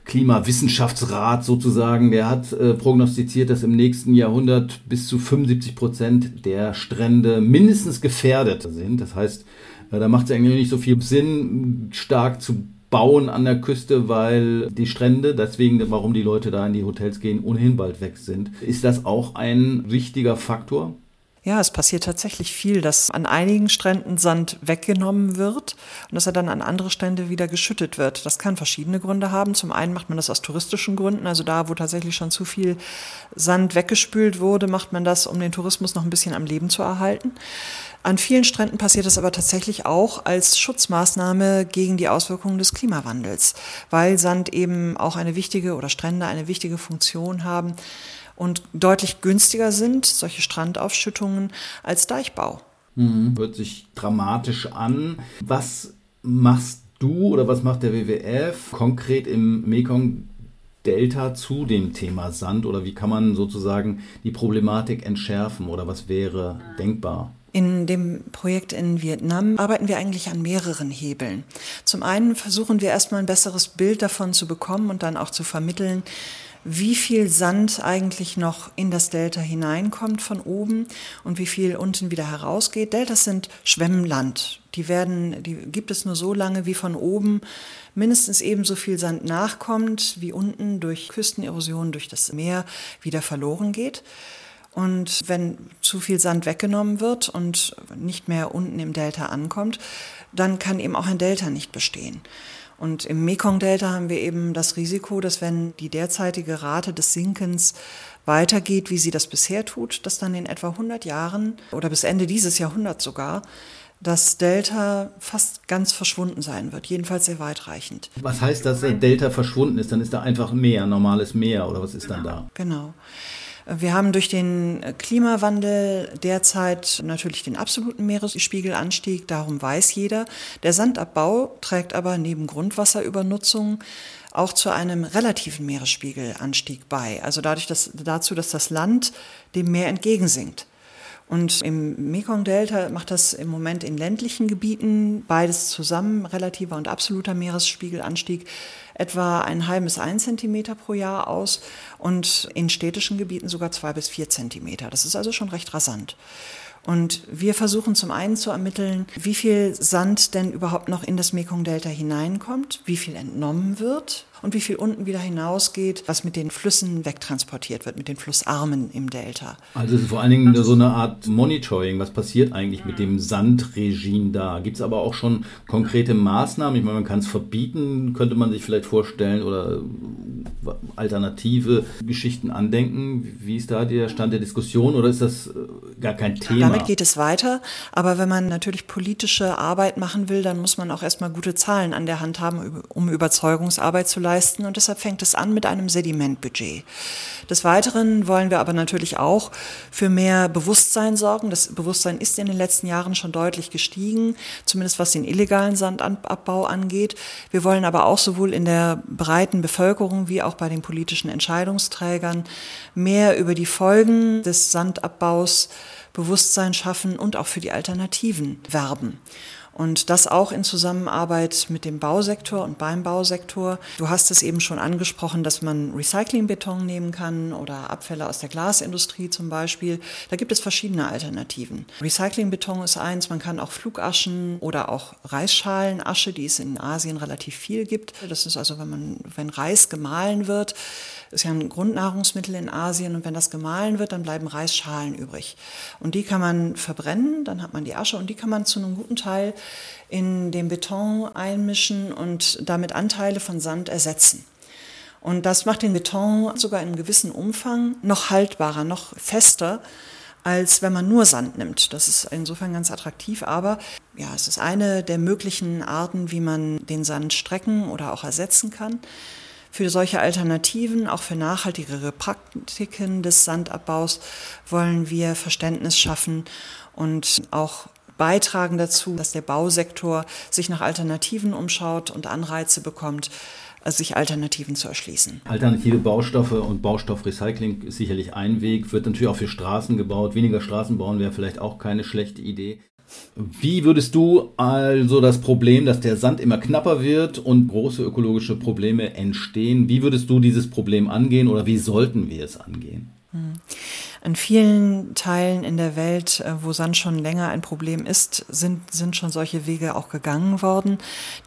Klimawissenschaftsrat 0.07 1.43
sozusagen, 1.43 2.11
der 2.11 2.29
hat 2.29 2.53
äh, 2.53 2.73
prognostiziert, 2.73 3.49
dass 3.49 3.63
im 3.63 3.75
nächsten 3.75 4.13
Jahrhundert 4.13 4.81
bis 4.87 5.07
zu 5.07 5.19
75 5.19 5.75
Prozent 5.75 6.45
der 6.45 6.73
Strände 6.73 7.41
mindestens 7.41 8.01
gefährdet 8.01 8.63
sind. 8.63 9.01
Das 9.01 9.15
heißt, 9.15 9.45
äh, 9.91 9.99
da 9.99 10.07
macht 10.07 10.25
es 10.25 10.31
eigentlich 10.31 10.55
nicht 10.55 10.69
so 10.69 10.77
viel 10.77 11.01
Sinn, 11.01 11.89
stark 11.91 12.41
zu 12.41 12.63
bauen 12.89 13.27
an 13.27 13.43
der 13.43 13.59
Küste, 13.59 14.07
weil 14.07 14.69
die 14.71 14.87
Strände, 14.87 15.35
deswegen, 15.35 15.81
warum 15.91 16.13
die 16.13 16.23
Leute 16.23 16.51
da 16.51 16.65
in 16.65 16.73
die 16.73 16.85
Hotels 16.85 17.19
gehen, 17.19 17.43
ohnehin 17.43 17.75
bald 17.75 17.99
weg 17.99 18.17
sind. 18.17 18.51
Ist 18.61 18.85
das 18.85 19.05
auch 19.05 19.35
ein 19.35 19.83
wichtiger 19.87 20.37
Faktor? 20.37 20.95
Ja, 21.47 21.61
es 21.61 21.71
passiert 21.71 22.03
tatsächlich 22.03 22.51
viel, 22.51 22.81
dass 22.81 23.09
an 23.09 23.25
einigen 23.25 23.69
Stränden 23.69 24.17
Sand 24.17 24.57
weggenommen 24.61 25.37
wird 25.37 25.77
und 26.11 26.15
dass 26.15 26.25
er 26.25 26.33
dann 26.33 26.49
an 26.49 26.61
andere 26.61 26.89
Strände 26.89 27.29
wieder 27.29 27.47
geschüttet 27.47 27.97
wird. 27.97 28.25
Das 28.25 28.37
kann 28.37 28.57
verschiedene 28.57 28.99
Gründe 28.99 29.31
haben. 29.31 29.55
Zum 29.55 29.71
einen 29.71 29.93
macht 29.93 30.09
man 30.09 30.17
das 30.17 30.29
aus 30.29 30.41
touristischen 30.41 30.97
Gründen, 30.97 31.25
also 31.25 31.43
da, 31.43 31.69
wo 31.69 31.73
tatsächlich 31.73 32.17
schon 32.17 32.31
zu 32.31 32.43
viel 32.43 32.75
Sand 33.33 33.75
weggespült 33.75 34.41
wurde, 34.41 34.67
macht 34.67 34.91
man 34.91 35.05
das, 35.05 35.25
um 35.25 35.39
den 35.39 35.53
Tourismus 35.53 35.95
noch 35.95 36.03
ein 36.03 36.09
bisschen 36.09 36.33
am 36.33 36.43
Leben 36.43 36.69
zu 36.69 36.81
erhalten. 36.81 37.31
An 38.03 38.17
vielen 38.17 38.43
Stränden 38.43 38.77
passiert 38.77 39.05
das 39.05 39.17
aber 39.17 39.31
tatsächlich 39.31 39.85
auch 39.85 40.25
als 40.25 40.59
Schutzmaßnahme 40.59 41.65
gegen 41.65 41.95
die 41.95 42.09
Auswirkungen 42.09 42.57
des 42.57 42.73
Klimawandels, 42.73 43.55
weil 43.89 44.17
Sand 44.17 44.53
eben 44.53 44.97
auch 44.97 45.15
eine 45.15 45.35
wichtige 45.35 45.75
oder 45.75 45.87
Strände 45.87 46.25
eine 46.25 46.49
wichtige 46.49 46.77
Funktion 46.77 47.45
haben 47.45 47.75
und 48.37 48.61
deutlich 48.73 49.21
günstiger 49.21 49.71
sind, 49.71 50.05
solche 50.05 50.41
Strandaufschüttungen, 50.41 51.51
als 51.83 52.07
Deichbau. 52.07 52.61
Mhm. 52.95 53.35
Hört 53.37 53.55
sich 53.55 53.87
dramatisch 53.95 54.71
an. 54.71 55.17
Was 55.41 55.93
machst 56.21 56.83
du 56.99 57.27
oder 57.27 57.47
was 57.47 57.63
macht 57.63 57.83
der 57.83 57.93
WWF 57.93 58.71
konkret 58.71 59.27
im 59.27 59.67
Mekong 59.67 60.29
Delta 60.85 61.33
zu 61.33 61.65
dem 61.65 61.93
Thema 61.93 62.31
Sand 62.31 62.65
oder 62.65 62.85
wie 62.85 62.95
kann 62.95 63.09
man 63.09 63.35
sozusagen 63.35 64.03
die 64.23 64.31
Problematik 64.31 65.05
entschärfen 65.05 65.67
oder 65.67 65.85
was 65.85 66.07
wäre 66.07 66.59
denkbar? 66.79 67.33
In 67.51 67.87
dem 67.87 68.23
Projekt 68.31 68.71
in 68.71 69.01
Vietnam 69.01 69.57
arbeiten 69.57 69.87
wir 69.87 69.97
eigentlich 69.97 70.29
an 70.29 70.41
mehreren 70.41 70.91
Hebeln. 70.91 71.43
Zum 71.85 72.03
einen 72.03 72.35
versuchen 72.35 72.81
wir 72.81 72.89
erstmal 72.89 73.21
ein 73.21 73.25
besseres 73.25 73.67
Bild 73.67 74.01
davon 74.01 74.33
zu 74.33 74.47
bekommen 74.47 74.89
und 74.89 75.01
dann 75.01 75.17
auch 75.17 75.29
zu 75.29 75.43
vermitteln, 75.43 76.03
wie 76.69 76.95
viel 76.95 77.29
Sand 77.29 77.81
eigentlich 77.81 78.35
noch 78.35 78.71
in 78.75 78.91
das 78.91 79.09
Delta 79.09 79.39
hineinkommt 79.39 80.21
von 80.21 80.41
oben 80.41 80.87
und 81.23 81.37
wie 81.37 81.45
viel 81.45 81.77
unten 81.77 82.11
wieder 82.11 82.29
herausgeht. 82.29 82.91
Deltas 82.91 83.23
sind 83.23 83.47
Schwemmland. 83.63 84.59
Die 84.75 84.89
werden, 84.89 85.41
die 85.43 85.55
gibt 85.55 85.91
es 85.91 86.03
nur 86.03 86.15
so 86.15 86.33
lange, 86.33 86.65
wie 86.65 86.73
von 86.73 86.95
oben 86.95 87.39
mindestens 87.95 88.41
ebenso 88.41 88.75
viel 88.75 88.99
Sand 88.99 89.23
nachkommt, 89.23 90.17
wie 90.19 90.33
unten 90.33 90.81
durch 90.81 91.07
Küstenerosion, 91.07 91.93
durch 91.93 92.09
das 92.09 92.33
Meer 92.33 92.65
wieder 93.01 93.21
verloren 93.21 93.71
geht. 93.71 94.03
Und 94.71 95.23
wenn 95.27 95.57
zu 95.81 95.99
viel 96.01 96.19
Sand 96.19 96.45
weggenommen 96.45 96.99
wird 96.99 97.29
und 97.29 97.75
nicht 97.95 98.27
mehr 98.27 98.53
unten 98.53 98.77
im 98.79 98.93
Delta 98.93 99.27
ankommt, 99.27 99.79
dann 100.33 100.59
kann 100.59 100.79
eben 100.79 100.95
auch 100.95 101.07
ein 101.07 101.17
Delta 101.17 101.49
nicht 101.49 101.71
bestehen. 101.71 102.21
Und 102.77 103.05
im 103.05 103.25
Mekong-Delta 103.25 103.89
haben 103.91 104.09
wir 104.09 104.19
eben 104.19 104.53
das 104.53 104.77
Risiko, 104.77 105.19
dass 105.19 105.41
wenn 105.41 105.75
die 105.77 105.89
derzeitige 105.89 106.61
Rate 106.61 106.93
des 106.93 107.13
Sinkens 107.13 107.73
weitergeht, 108.25 108.89
wie 108.89 108.97
sie 108.97 109.11
das 109.11 109.27
bisher 109.27 109.65
tut, 109.65 110.05
dass 110.05 110.19
dann 110.19 110.35
in 110.35 110.45
etwa 110.45 110.69
100 110.69 111.05
Jahren 111.05 111.57
oder 111.71 111.89
bis 111.89 112.03
Ende 112.03 112.27
dieses 112.27 112.59
Jahrhunderts 112.59 113.03
sogar 113.03 113.41
das 113.99 114.37
Delta 114.37 115.09
fast 115.19 115.67
ganz 115.67 115.91
verschwunden 115.91 116.41
sein 116.41 116.71
wird, 116.71 116.85
jedenfalls 116.85 117.25
sehr 117.25 117.39
weitreichend. 117.39 118.11
Was 118.21 118.41
heißt, 118.41 118.65
dass 118.65 118.81
das 118.81 118.99
Delta 118.99 119.31
verschwunden 119.31 119.79
ist? 119.79 119.91
Dann 119.91 120.01
ist 120.01 120.13
da 120.13 120.21
einfach 120.21 120.51
Meer, 120.51 120.85
normales 120.85 121.33
Meer 121.33 121.67
oder 121.67 121.81
was 121.81 121.95
ist 121.95 122.09
dann 122.09 122.23
da? 122.23 122.47
Genau. 122.53 122.93
Wir 123.69 123.93
haben 123.93 124.13
durch 124.13 124.29
den 124.29 124.81
Klimawandel 124.97 126.13
derzeit 126.23 127.01
natürlich 127.03 127.43
den 127.43 127.57
absoluten 127.57 128.05
Meeresspiegelanstieg, 128.05 129.27
darum 129.27 129.61
weiß 129.61 129.93
jeder. 129.95 130.25
Der 130.63 130.71
Sandabbau 130.71 131.57
trägt 131.59 131.93
aber 131.93 132.17
neben 132.17 132.47
Grundwasserübernutzung 132.47 133.83
auch 134.31 134.53
zu 134.53 134.69
einem 134.69 135.03
relativen 135.03 135.65
Meeresspiegelanstieg 135.65 136.87
bei. 136.87 137.21
Also 137.23 137.41
dadurch, 137.41 137.67
dass, 137.67 137.91
dazu, 137.93 138.35
dass 138.35 138.51
das 138.51 138.69
Land 138.69 139.11
dem 139.53 139.69
Meer 139.69 139.87
entgegensinkt. 139.87 140.65
Und 141.29 141.61
im 141.61 142.11
Mekong-Delta 142.11 142.87
macht 142.87 143.11
das 143.11 143.33
im 143.33 143.49
Moment 143.49 143.83
in 143.83 143.97
ländlichen 143.97 144.47
Gebieten 144.47 145.25
beides 145.27 145.69
zusammen, 145.69 146.25
relativer 146.25 146.77
und 146.77 146.87
absoluter 146.87 147.33
Meeresspiegelanstieg, 147.33 148.47
etwa 148.93 149.41
ein 149.41 149.67
halbes 149.67 149.95
bis 149.95 149.99
ein 149.99 150.19
Zentimeter 150.19 150.73
pro 150.73 150.93
Jahr 150.93 151.27
aus 151.27 151.61
und 151.97 152.49
in 152.55 152.69
städtischen 152.69 153.17
Gebieten 153.17 153.49
sogar 153.49 153.71
zwei 153.71 153.91
bis 153.91 154.07
vier 154.07 154.29
Zentimeter. 154.29 154.89
Das 154.89 155.05
ist 155.05 155.15
also 155.15 155.31
schon 155.33 155.49
recht 155.49 155.73
rasant. 155.73 156.15
Und 156.87 157.23
wir 157.29 157.53
versuchen 157.53 157.95
zum 157.95 158.11
einen 158.11 158.37
zu 158.37 158.49
ermitteln, 158.49 159.07
wie 159.21 159.35
viel 159.35 159.75
Sand 159.75 160.33
denn 160.33 160.53
überhaupt 160.53 160.87
noch 160.87 161.03
in 161.03 161.17
das 161.17 161.33
Mekong-Delta 161.33 161.89
hineinkommt, 161.89 162.81
wie 162.85 162.95
viel 162.95 163.15
entnommen 163.15 163.81
wird 163.81 164.25
und 164.41 164.53
wie 164.53 164.61
viel 164.61 164.77
unten 164.77 165.05
wieder 165.05 165.19
hinausgeht, 165.19 166.03
was 166.05 166.23
mit 166.23 166.35
den 166.35 166.49
Flüssen 166.49 167.05
wegtransportiert 167.05 167.85
wird, 167.85 167.97
mit 167.97 168.07
den 168.07 168.15
Flussarmen 168.15 168.89
im 168.93 169.09
Delta. 169.09 169.57
Also 169.73 169.95
es 169.95 170.03
ist 170.03 170.09
vor 170.09 170.21
allen 170.21 170.31
Dingen 170.31 170.55
so 170.55 170.73
eine 170.73 170.91
Art 170.91 171.27
Monitoring, 171.27 171.99
was 171.99 172.11
passiert 172.11 172.53
eigentlich 172.53 172.85
mit 172.85 172.99
dem 172.99 173.19
Sandregime 173.19 174.31
da? 174.31 174.59
Gibt 174.59 174.77
es 174.77 174.81
aber 174.81 175.01
auch 175.01 175.13
schon 175.13 175.45
konkrete 175.67 176.13
Maßnahmen? 176.13 176.77
Ich 176.77 176.85
meine, 176.85 176.95
man 176.95 177.03
kann 177.03 177.19
es 177.19 177.27
verbieten, 177.27 178.13
könnte 178.13 178.35
man 178.35 178.51
sich 178.51 178.63
vielleicht 178.63 178.85
vorstellen, 178.85 179.43
oder 179.43 179.81
alternative 180.95 181.85
Geschichten 182.05 182.51
andenken. 182.51 183.37
Wie 183.39 183.57
ist 183.57 183.71
da 183.71 183.85
der 183.85 184.07
Stand 184.07 184.33
der 184.33 184.39
Diskussion 184.39 184.95
oder 184.95 185.09
ist 185.09 185.21
das 185.21 185.47
äh, 185.47 185.51
gar 185.99 186.13
kein 186.13 186.35
Thema? 186.35 186.76
Damit 186.77 186.87
geht 186.87 187.01
es 187.01 187.17
weiter, 187.17 187.61
aber 187.91 188.17
wenn 188.17 188.29
man 188.29 188.47
natürlich 188.47 188.87
politische 188.87 189.57
Arbeit 189.57 189.97
machen 189.97 190.29
will, 190.29 190.41
dann 190.41 190.59
muss 190.59 190.77
man 190.77 190.91
auch 190.91 191.03
erstmal 191.03 191.29
gute 191.29 191.55
Zahlen 191.55 191.93
an 191.93 192.05
der 192.05 192.19
Hand 192.19 192.39
haben, 192.39 192.83
um 192.89 193.09
Überzeugungsarbeit 193.09 194.07
zu 194.07 194.19
leisten 194.19 194.37
leisten 194.37 194.65
und 194.65 194.77
deshalb 194.77 194.99
fängt 194.99 195.21
es 195.21 195.35
an 195.35 195.53
mit 195.53 195.65
einem 195.65 195.89
Sedimentbudget. 195.89 196.83
Des 197.49 197.63
Weiteren 197.63 198.27
wollen 198.27 198.49
wir 198.49 198.59
aber 198.59 198.73
natürlich 198.73 199.17
auch 199.17 199.51
für 199.91 200.09
mehr 200.09 200.49
Bewusstsein 200.49 201.17
sorgen. 201.17 201.49
Das 201.49 201.73
Bewusstsein 201.73 202.17
ist 202.19 202.37
in 202.39 202.47
den 202.47 202.57
letzten 202.57 202.87
Jahren 202.87 203.15
schon 203.15 203.31
deutlich 203.31 203.69
gestiegen, 203.69 204.35
zumindest 204.65 204.99
was 204.99 205.11
den 205.11 205.23
illegalen 205.23 205.75
Sandabbau 205.75 206.65
angeht. 206.65 207.15
Wir 207.51 207.63
wollen 207.63 207.85
aber 207.85 208.05
auch 208.05 208.17
sowohl 208.17 208.53
in 208.53 208.65
der 208.65 209.01
breiten 209.07 209.61
Bevölkerung 209.61 210.27
wie 210.27 210.41
auch 210.41 210.55
bei 210.55 210.69
den 210.69 210.81
politischen 210.81 211.29
Entscheidungsträgern 211.29 212.43
mehr 212.95 213.37
über 213.37 213.53
die 213.53 213.65
Folgen 213.65 214.43
des 214.43 214.71
Sandabbaus 214.71 215.69
Bewusstsein 216.17 216.73
schaffen 216.73 217.17
und 217.17 217.37
auch 217.37 217.47
für 217.47 217.61
die 217.61 217.71
Alternativen 217.71 218.59
werben. 218.69 219.19
Und 219.77 220.09
das 220.09 220.25
auch 220.25 220.51
in 220.51 220.63
Zusammenarbeit 220.63 221.67
mit 221.69 221.85
dem 221.85 221.99
Bausektor 221.99 222.63
und 222.63 222.79
beim 222.79 223.03
Bausektor. 223.03 223.77
Du 223.99 224.09
hast 224.09 224.31
es 224.31 224.41
eben 224.41 224.59
schon 224.59 224.79
angesprochen, 224.79 225.43
dass 225.43 225.61
man 225.61 225.93
Recyclingbeton 225.93 226.83
nehmen 226.83 227.11
kann 227.11 227.53
oder 227.53 227.91
Abfälle 227.91 228.27
aus 228.27 228.39
der 228.39 228.49
Glasindustrie 228.49 229.29
zum 229.29 229.49
Beispiel. 229.49 229.99
Da 230.31 230.35
gibt 230.35 230.51
es 230.51 230.59
verschiedene 230.59 231.07
Alternativen. 231.07 231.85
Recyclingbeton 232.01 232.81
ist 232.81 232.97
eins, 232.97 233.29
man 233.29 233.37
kann 233.37 233.59
auch 233.59 233.71
Flugaschen 233.71 234.57
oder 234.61 234.89
auch 234.89 235.13
Reisschalenasche, 235.25 236.33
die 236.33 236.45
es 236.47 236.57
in 236.57 236.79
Asien 236.79 237.17
relativ 237.17 237.55
viel 237.55 237.85
gibt. 237.85 238.13
Das 238.27 238.47
ist 238.47 238.57
also, 238.57 238.79
wenn 238.79 238.89
man, 238.89 239.17
wenn 239.35 239.51
Reis 239.51 239.89
gemahlen 239.89 240.47
wird, 240.47 240.73
ist 241.31 241.43
ja 241.43 241.51
ein 241.51 241.69
Grundnahrungsmittel 241.69 242.55
in 242.55 242.69
Asien 242.69 243.15
und 243.15 243.25
wenn 243.25 243.33
das 243.33 243.49
gemahlen 243.49 243.99
wird, 243.99 244.11
dann 244.11 244.23
bleiben 244.23 244.47
Reisschalen 244.47 245.15
übrig. 245.15 245.57
Und 245.99 246.15
die 246.15 246.23
kann 246.23 246.41
man 246.41 246.75
verbrennen, 246.75 247.43
dann 247.43 247.61
hat 247.61 247.73
man 247.73 247.83
die 247.83 247.95
Asche 247.95 248.17
und 248.17 248.29
die 248.29 248.35
kann 248.35 248.49
man 248.49 248.65
zu 248.65 248.79
einem 248.79 248.95
guten 248.95 249.15
Teil 249.15 249.53
in 250.09 250.51
den 250.51 250.67
Beton 250.67 251.29
einmischen 251.35 252.13
und 252.13 252.67
damit 252.67 252.93
Anteile 252.93 253.39
von 253.39 253.59
Sand 253.59 253.89
ersetzen. 253.89 254.45
Und 255.21 255.45
das 255.45 255.65
macht 255.65 255.81
den 255.81 255.93
Beton 255.93 256.55
sogar 256.57 256.81
in 256.81 256.87
einem 256.87 256.95
gewissen 256.95 257.31
Umfang 257.31 257.95
noch 258.01 258.29
haltbarer, 258.29 258.83
noch 258.83 259.17
fester, 259.17 259.81
als 260.43 260.81
wenn 260.81 260.93
man 260.93 261.09
nur 261.09 261.25
Sand 261.25 261.57
nimmt. 261.57 261.91
Das 261.91 262.07
ist 262.07 262.29
insofern 262.31 262.71
ganz 262.71 262.89
attraktiv, 262.89 263.43
aber 263.43 263.79
ja, 264.15 264.27
es 264.33 264.47
ist 264.47 264.59
eine 264.59 265.03
der 265.03 265.17
möglichen 265.17 265.83
Arten, 265.83 266.31
wie 266.31 266.39
man 266.39 266.85
den 266.85 267.03
Sand 267.03 267.33
strecken 267.33 267.89
oder 267.89 268.13
auch 268.13 268.23
ersetzen 268.23 268.69
kann. 268.69 268.99
Für 269.77 269.91
solche 269.91 270.19
Alternativen, 270.19 271.05
auch 271.05 271.21
für 271.21 271.35
nachhaltigere 271.35 272.11
Praktiken 272.11 273.21
des 273.21 273.45
Sandabbaus, 273.45 274.19
wollen 274.67 275.11
wir 275.11 275.35
Verständnis 275.35 275.95
schaffen 275.95 276.45
und 276.95 277.43
auch 277.51 277.85
beitragen 278.17 278.79
dazu, 278.79 279.15
dass 279.15 279.33
der 279.33 279.41
Bausektor 279.41 280.25
sich 280.49 280.69
nach 280.69 280.81
Alternativen 280.81 281.53
umschaut 281.53 282.09
und 282.09 282.25
Anreize 282.25 282.81
bekommt, 282.81 283.29
sich 283.85 284.17
Alternativen 284.17 284.75
zu 284.75 284.87
erschließen. 284.87 285.41
Alternative 285.45 285.99
Baustoffe 285.99 286.53
und 286.53 286.81
Baustoffrecycling 286.81 287.83
ist 287.83 287.97
sicherlich 287.97 288.33
ein 288.33 288.61
Weg, 288.61 288.91
wird 288.91 289.05
natürlich 289.05 289.27
auch 289.27 289.35
für 289.35 289.47
Straßen 289.47 289.95
gebaut. 289.95 290.33
Weniger 290.33 290.59
Straßen 290.59 290.97
bauen 290.97 291.19
wäre 291.19 291.31
vielleicht 291.31 291.59
auch 291.59 291.77
keine 291.77 292.03
schlechte 292.03 292.41
Idee. 292.41 292.79
Wie 293.35 293.83
würdest 293.83 294.15
du 294.15 294.51
also 294.57 295.21
das 295.21 295.39
Problem, 295.39 295.85
dass 295.85 295.99
der 295.99 296.17
Sand 296.17 296.39
immer 296.39 296.57
knapper 296.57 297.01
wird 297.01 297.39
und 297.39 297.67
große 297.67 298.03
ökologische 298.03 298.55
Probleme 298.55 299.13
entstehen, 299.13 299.87
wie 299.89 300.01
würdest 300.01 300.29
du 300.29 300.39
dieses 300.39 300.69
Problem 300.69 301.09
angehen 301.09 301.47
oder 301.47 301.65
wie 301.65 301.77
sollten 301.77 302.29
wir 302.29 302.43
es 302.43 302.57
angehen? 302.57 303.11
In 304.23 304.35
vielen 304.35 305.13
Teilen 305.15 305.63
in 305.63 305.77
der 305.77 305.95
Welt, 305.95 306.41
äh, 306.41 306.53
wo 306.61 306.73
Sand 306.73 306.97
schon 306.97 307.19
länger 307.19 307.49
ein 307.49 307.61
Problem 307.61 308.05
ist, 308.05 308.45
sind, 308.49 308.91
sind 308.91 309.15
schon 309.15 309.29
solche 309.29 309.67
Wege 309.67 309.95
auch 309.95 310.09
gegangen 310.09 310.61
worden. 310.61 310.97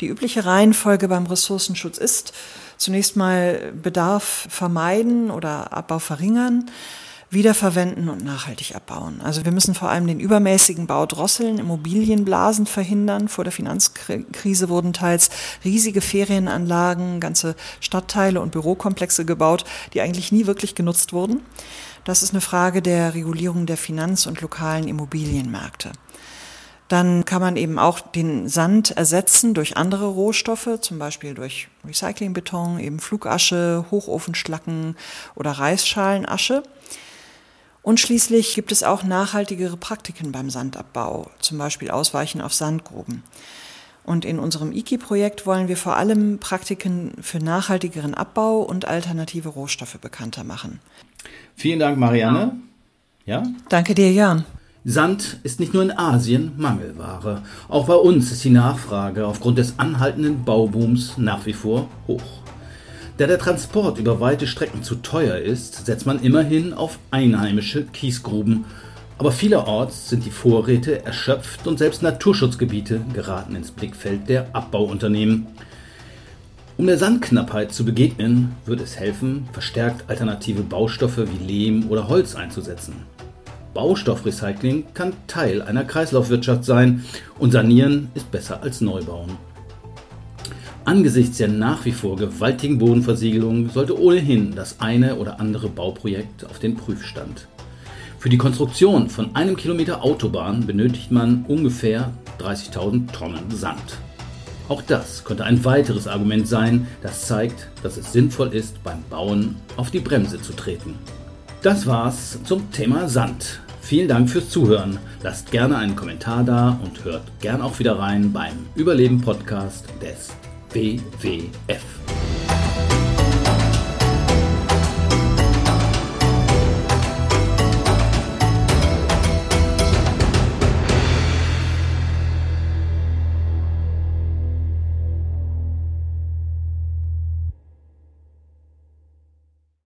Die 0.01 0.07
übliche 0.07 0.45
Reihenfolge 0.45 1.09
beim 1.09 1.27
Ressourcenschutz 1.27 1.99
ist 1.99 2.33
zunächst 2.77 3.17
mal 3.17 3.73
Bedarf 3.83 4.47
vermeiden 4.49 5.31
oder 5.31 5.73
Abbau 5.73 5.99
verringern 5.99 6.71
wiederverwenden 7.31 8.09
und 8.09 8.25
nachhaltig 8.25 8.75
abbauen. 8.75 9.21
Also 9.23 9.45
wir 9.45 9.53
müssen 9.53 9.75
vor 9.75 9.89
allem 9.89 10.09
den 10.09 10.19
übermäßigen 10.19 10.89
Bau 10.89 11.07
drosseln, 11.07 11.59
Immobilienblasen 11.59 12.67
verhindern. 12.67 13.29
Vor 13.29 13.45
der 13.45 13.53
Finanzkrise 13.53 14.69
wurden 14.69 14.93
teils 14.93 15.31
riesige 15.65 16.01
Ferienanlagen, 16.01 17.21
ganze 17.21 17.55
Stadtteile 17.79 18.41
und 18.41 18.51
Bürokomplexe 18.51 19.25
gebaut, 19.25 19.65
die 19.95 20.01
eigentlich 20.01 20.33
nie 20.33 20.47
wirklich 20.47 20.75
genutzt 20.75 21.13
wurden. 21.13 21.41
Das 22.05 22.25
ist 22.25 22.33
eine 22.33 22.41
Frage 22.41 22.83
der 22.83 23.15
Regulierung 23.15 23.67
der 23.67 23.77
Finanz- 23.77 24.27
und 24.27 24.41
lokalen 24.41 24.89
Immobilienmärkte. 24.89 25.93
Dann 26.89 27.25
kann 27.25 27.41
man 27.41 27.57
eben 27.57 27.79
auch 27.79 28.01
den 28.01 28.49
Sand 28.49 28.91
ersetzen 28.91 29.55
durch 29.55 29.77
andere 29.77 30.07
Rohstoffe, 30.07 30.81
zum 30.81 30.99
Beispiel 30.99 31.35
durch 31.35 31.69
Recyclingbeton, 31.87 32.81
eben 32.81 32.99
Flugasche, 32.99 33.85
Hochofenschlacken 33.93 34.97
oder 35.37 35.53
Reisschalenasche. 35.53 36.65
Und 37.83 37.99
schließlich 37.99 38.55
gibt 38.55 38.73
es 38.73 38.83
auch 38.83 39.03
nachhaltigere 39.05 39.77
Praktiken 39.77 40.33
beim 40.33 40.51
Sandabbau, 40.51 41.31
zum 41.41 41.59
Beispiel 41.59 41.91
Ausweichen 41.91 42.41
auf 42.41 42.53
Sandgruben. 42.53 43.23
Und 44.05 44.25
in 44.25 44.39
unserem 44.39 44.73
IKI-Projekt 44.73 45.47
wollen 45.47 45.69
wir 45.69 45.77
vor 45.77 45.97
allem 45.97 46.39
Praktiken 46.39 47.13
für 47.21 47.39
nachhaltigeren 47.39 48.15
Abbau 48.15 48.61
und 48.61 48.87
alternative 48.87 49.51
Rohstoffe 49.51 49.99
bekannter 49.99 50.45
machen. 50.45 50.81
Vielen 51.55 51.79
Dank, 51.79 51.99
Marianne. 51.99 52.57
Ja? 53.25 53.43
Danke 53.69 53.95
dir, 53.95 54.13
Jan. 54.13 54.45
Sand 54.85 55.39
ist 55.43 55.61
nicht 55.61 55.75
nur 55.75 55.83
in 55.83 55.97
Asien 55.97 56.53
Mangelware. 56.57 57.43
Auch 57.69 57.87
bei 57.87 57.95
uns 57.95 58.33
ist 58.33 58.43
die 58.45 58.51
Nachfrage 58.51 59.27
aufgrund 59.27 59.59
des 59.59 59.79
anhaltenden 59.79 60.45
Baubooms 60.45 61.19
nach 61.19 61.45
wie 61.45 61.53
vor 61.53 61.89
hoch. 62.09 62.41
Da 63.21 63.27
der 63.27 63.39
Transport 63.39 63.99
über 63.99 64.19
weite 64.19 64.47
Strecken 64.47 64.83
zu 64.83 64.95
teuer 64.95 65.37
ist, 65.37 65.85
setzt 65.85 66.07
man 66.07 66.23
immerhin 66.23 66.73
auf 66.73 66.99
einheimische 67.11 67.85
Kiesgruben. 67.85 68.65
Aber 69.19 69.31
vielerorts 69.31 70.09
sind 70.09 70.25
die 70.25 70.31
Vorräte 70.31 71.05
erschöpft 71.05 71.67
und 71.67 71.79
selbst 71.79 72.03
Naturschutzgebiete 72.03 73.03
geraten 73.13 73.57
ins 73.57 73.73
Blickfeld 73.73 74.27
der 74.31 74.47
Abbauunternehmen. 74.55 75.49
Um 76.79 76.87
der 76.87 76.97
Sandknappheit 76.97 77.75
zu 77.75 77.85
begegnen, 77.85 78.55
würde 78.65 78.85
es 78.85 78.99
helfen, 78.99 79.47
verstärkt 79.53 80.09
alternative 80.09 80.63
Baustoffe 80.63 81.19
wie 81.19 81.47
Lehm 81.47 81.91
oder 81.91 82.09
Holz 82.09 82.35
einzusetzen. 82.35 82.95
Baustoffrecycling 83.75 84.95
kann 84.95 85.13
Teil 85.27 85.61
einer 85.61 85.85
Kreislaufwirtschaft 85.85 86.65
sein 86.65 87.05
und 87.39 87.51
sanieren 87.51 88.09
ist 88.15 88.31
besser 88.31 88.63
als 88.63 88.81
Neubauen. 88.81 89.50
Angesichts 90.85 91.37
der 91.37 91.49
nach 91.49 91.85
wie 91.85 91.93
vor 91.93 92.17
gewaltigen 92.17 92.79
Bodenversiegelung 92.79 93.69
sollte 93.71 94.01
ohnehin 94.01 94.55
das 94.55 94.81
eine 94.81 95.17
oder 95.17 95.39
andere 95.39 95.69
Bauprojekt 95.69 96.45
auf 96.47 96.59
den 96.59 96.75
Prüfstand. 96.75 97.47
Für 98.19 98.29
die 98.29 98.39
Konstruktion 98.39 99.09
von 99.09 99.35
einem 99.35 99.57
Kilometer 99.57 100.03
Autobahn 100.03 100.67
benötigt 100.67 101.11
man 101.11 101.45
ungefähr 101.49 102.13
30.000 102.39 103.13
Tonnen 103.13 103.51
Sand. 103.51 103.99
Auch 104.69 104.83
das 104.83 105.25
könnte 105.25 105.45
ein 105.45 105.65
weiteres 105.65 106.07
Argument 106.07 106.47
sein, 106.47 106.87
das 107.03 107.27
zeigt, 107.27 107.69
dass 107.83 107.97
es 107.97 108.13
sinnvoll 108.13 108.55
ist, 108.55 108.83
beim 108.83 109.03
Bauen 109.11 109.57
auf 109.77 109.91
die 109.91 110.01
Bremse 110.01 110.41
zu 110.41 110.53
treten. 110.53 110.95
Das 111.63 111.87
war's 111.87 112.39
zum 112.45 112.71
Thema 112.71 113.09
Sand. 113.09 113.61
Vielen 113.81 114.09
Dank 114.09 114.31
fürs 114.31 114.49
Zuhören. 114.49 114.99
Lasst 115.23 115.51
gerne 115.51 115.77
einen 115.77 115.97
Kommentar 115.97 116.45
da 116.45 116.79
und 116.83 117.05
hört 117.05 117.23
gern 117.41 117.61
auch 117.61 117.79
wieder 117.79 117.99
rein 117.99 118.33
beim 118.33 118.53
Überleben 118.77 119.21
Podcast 119.21 119.87
des 120.01 120.31
BVF. 120.73 122.20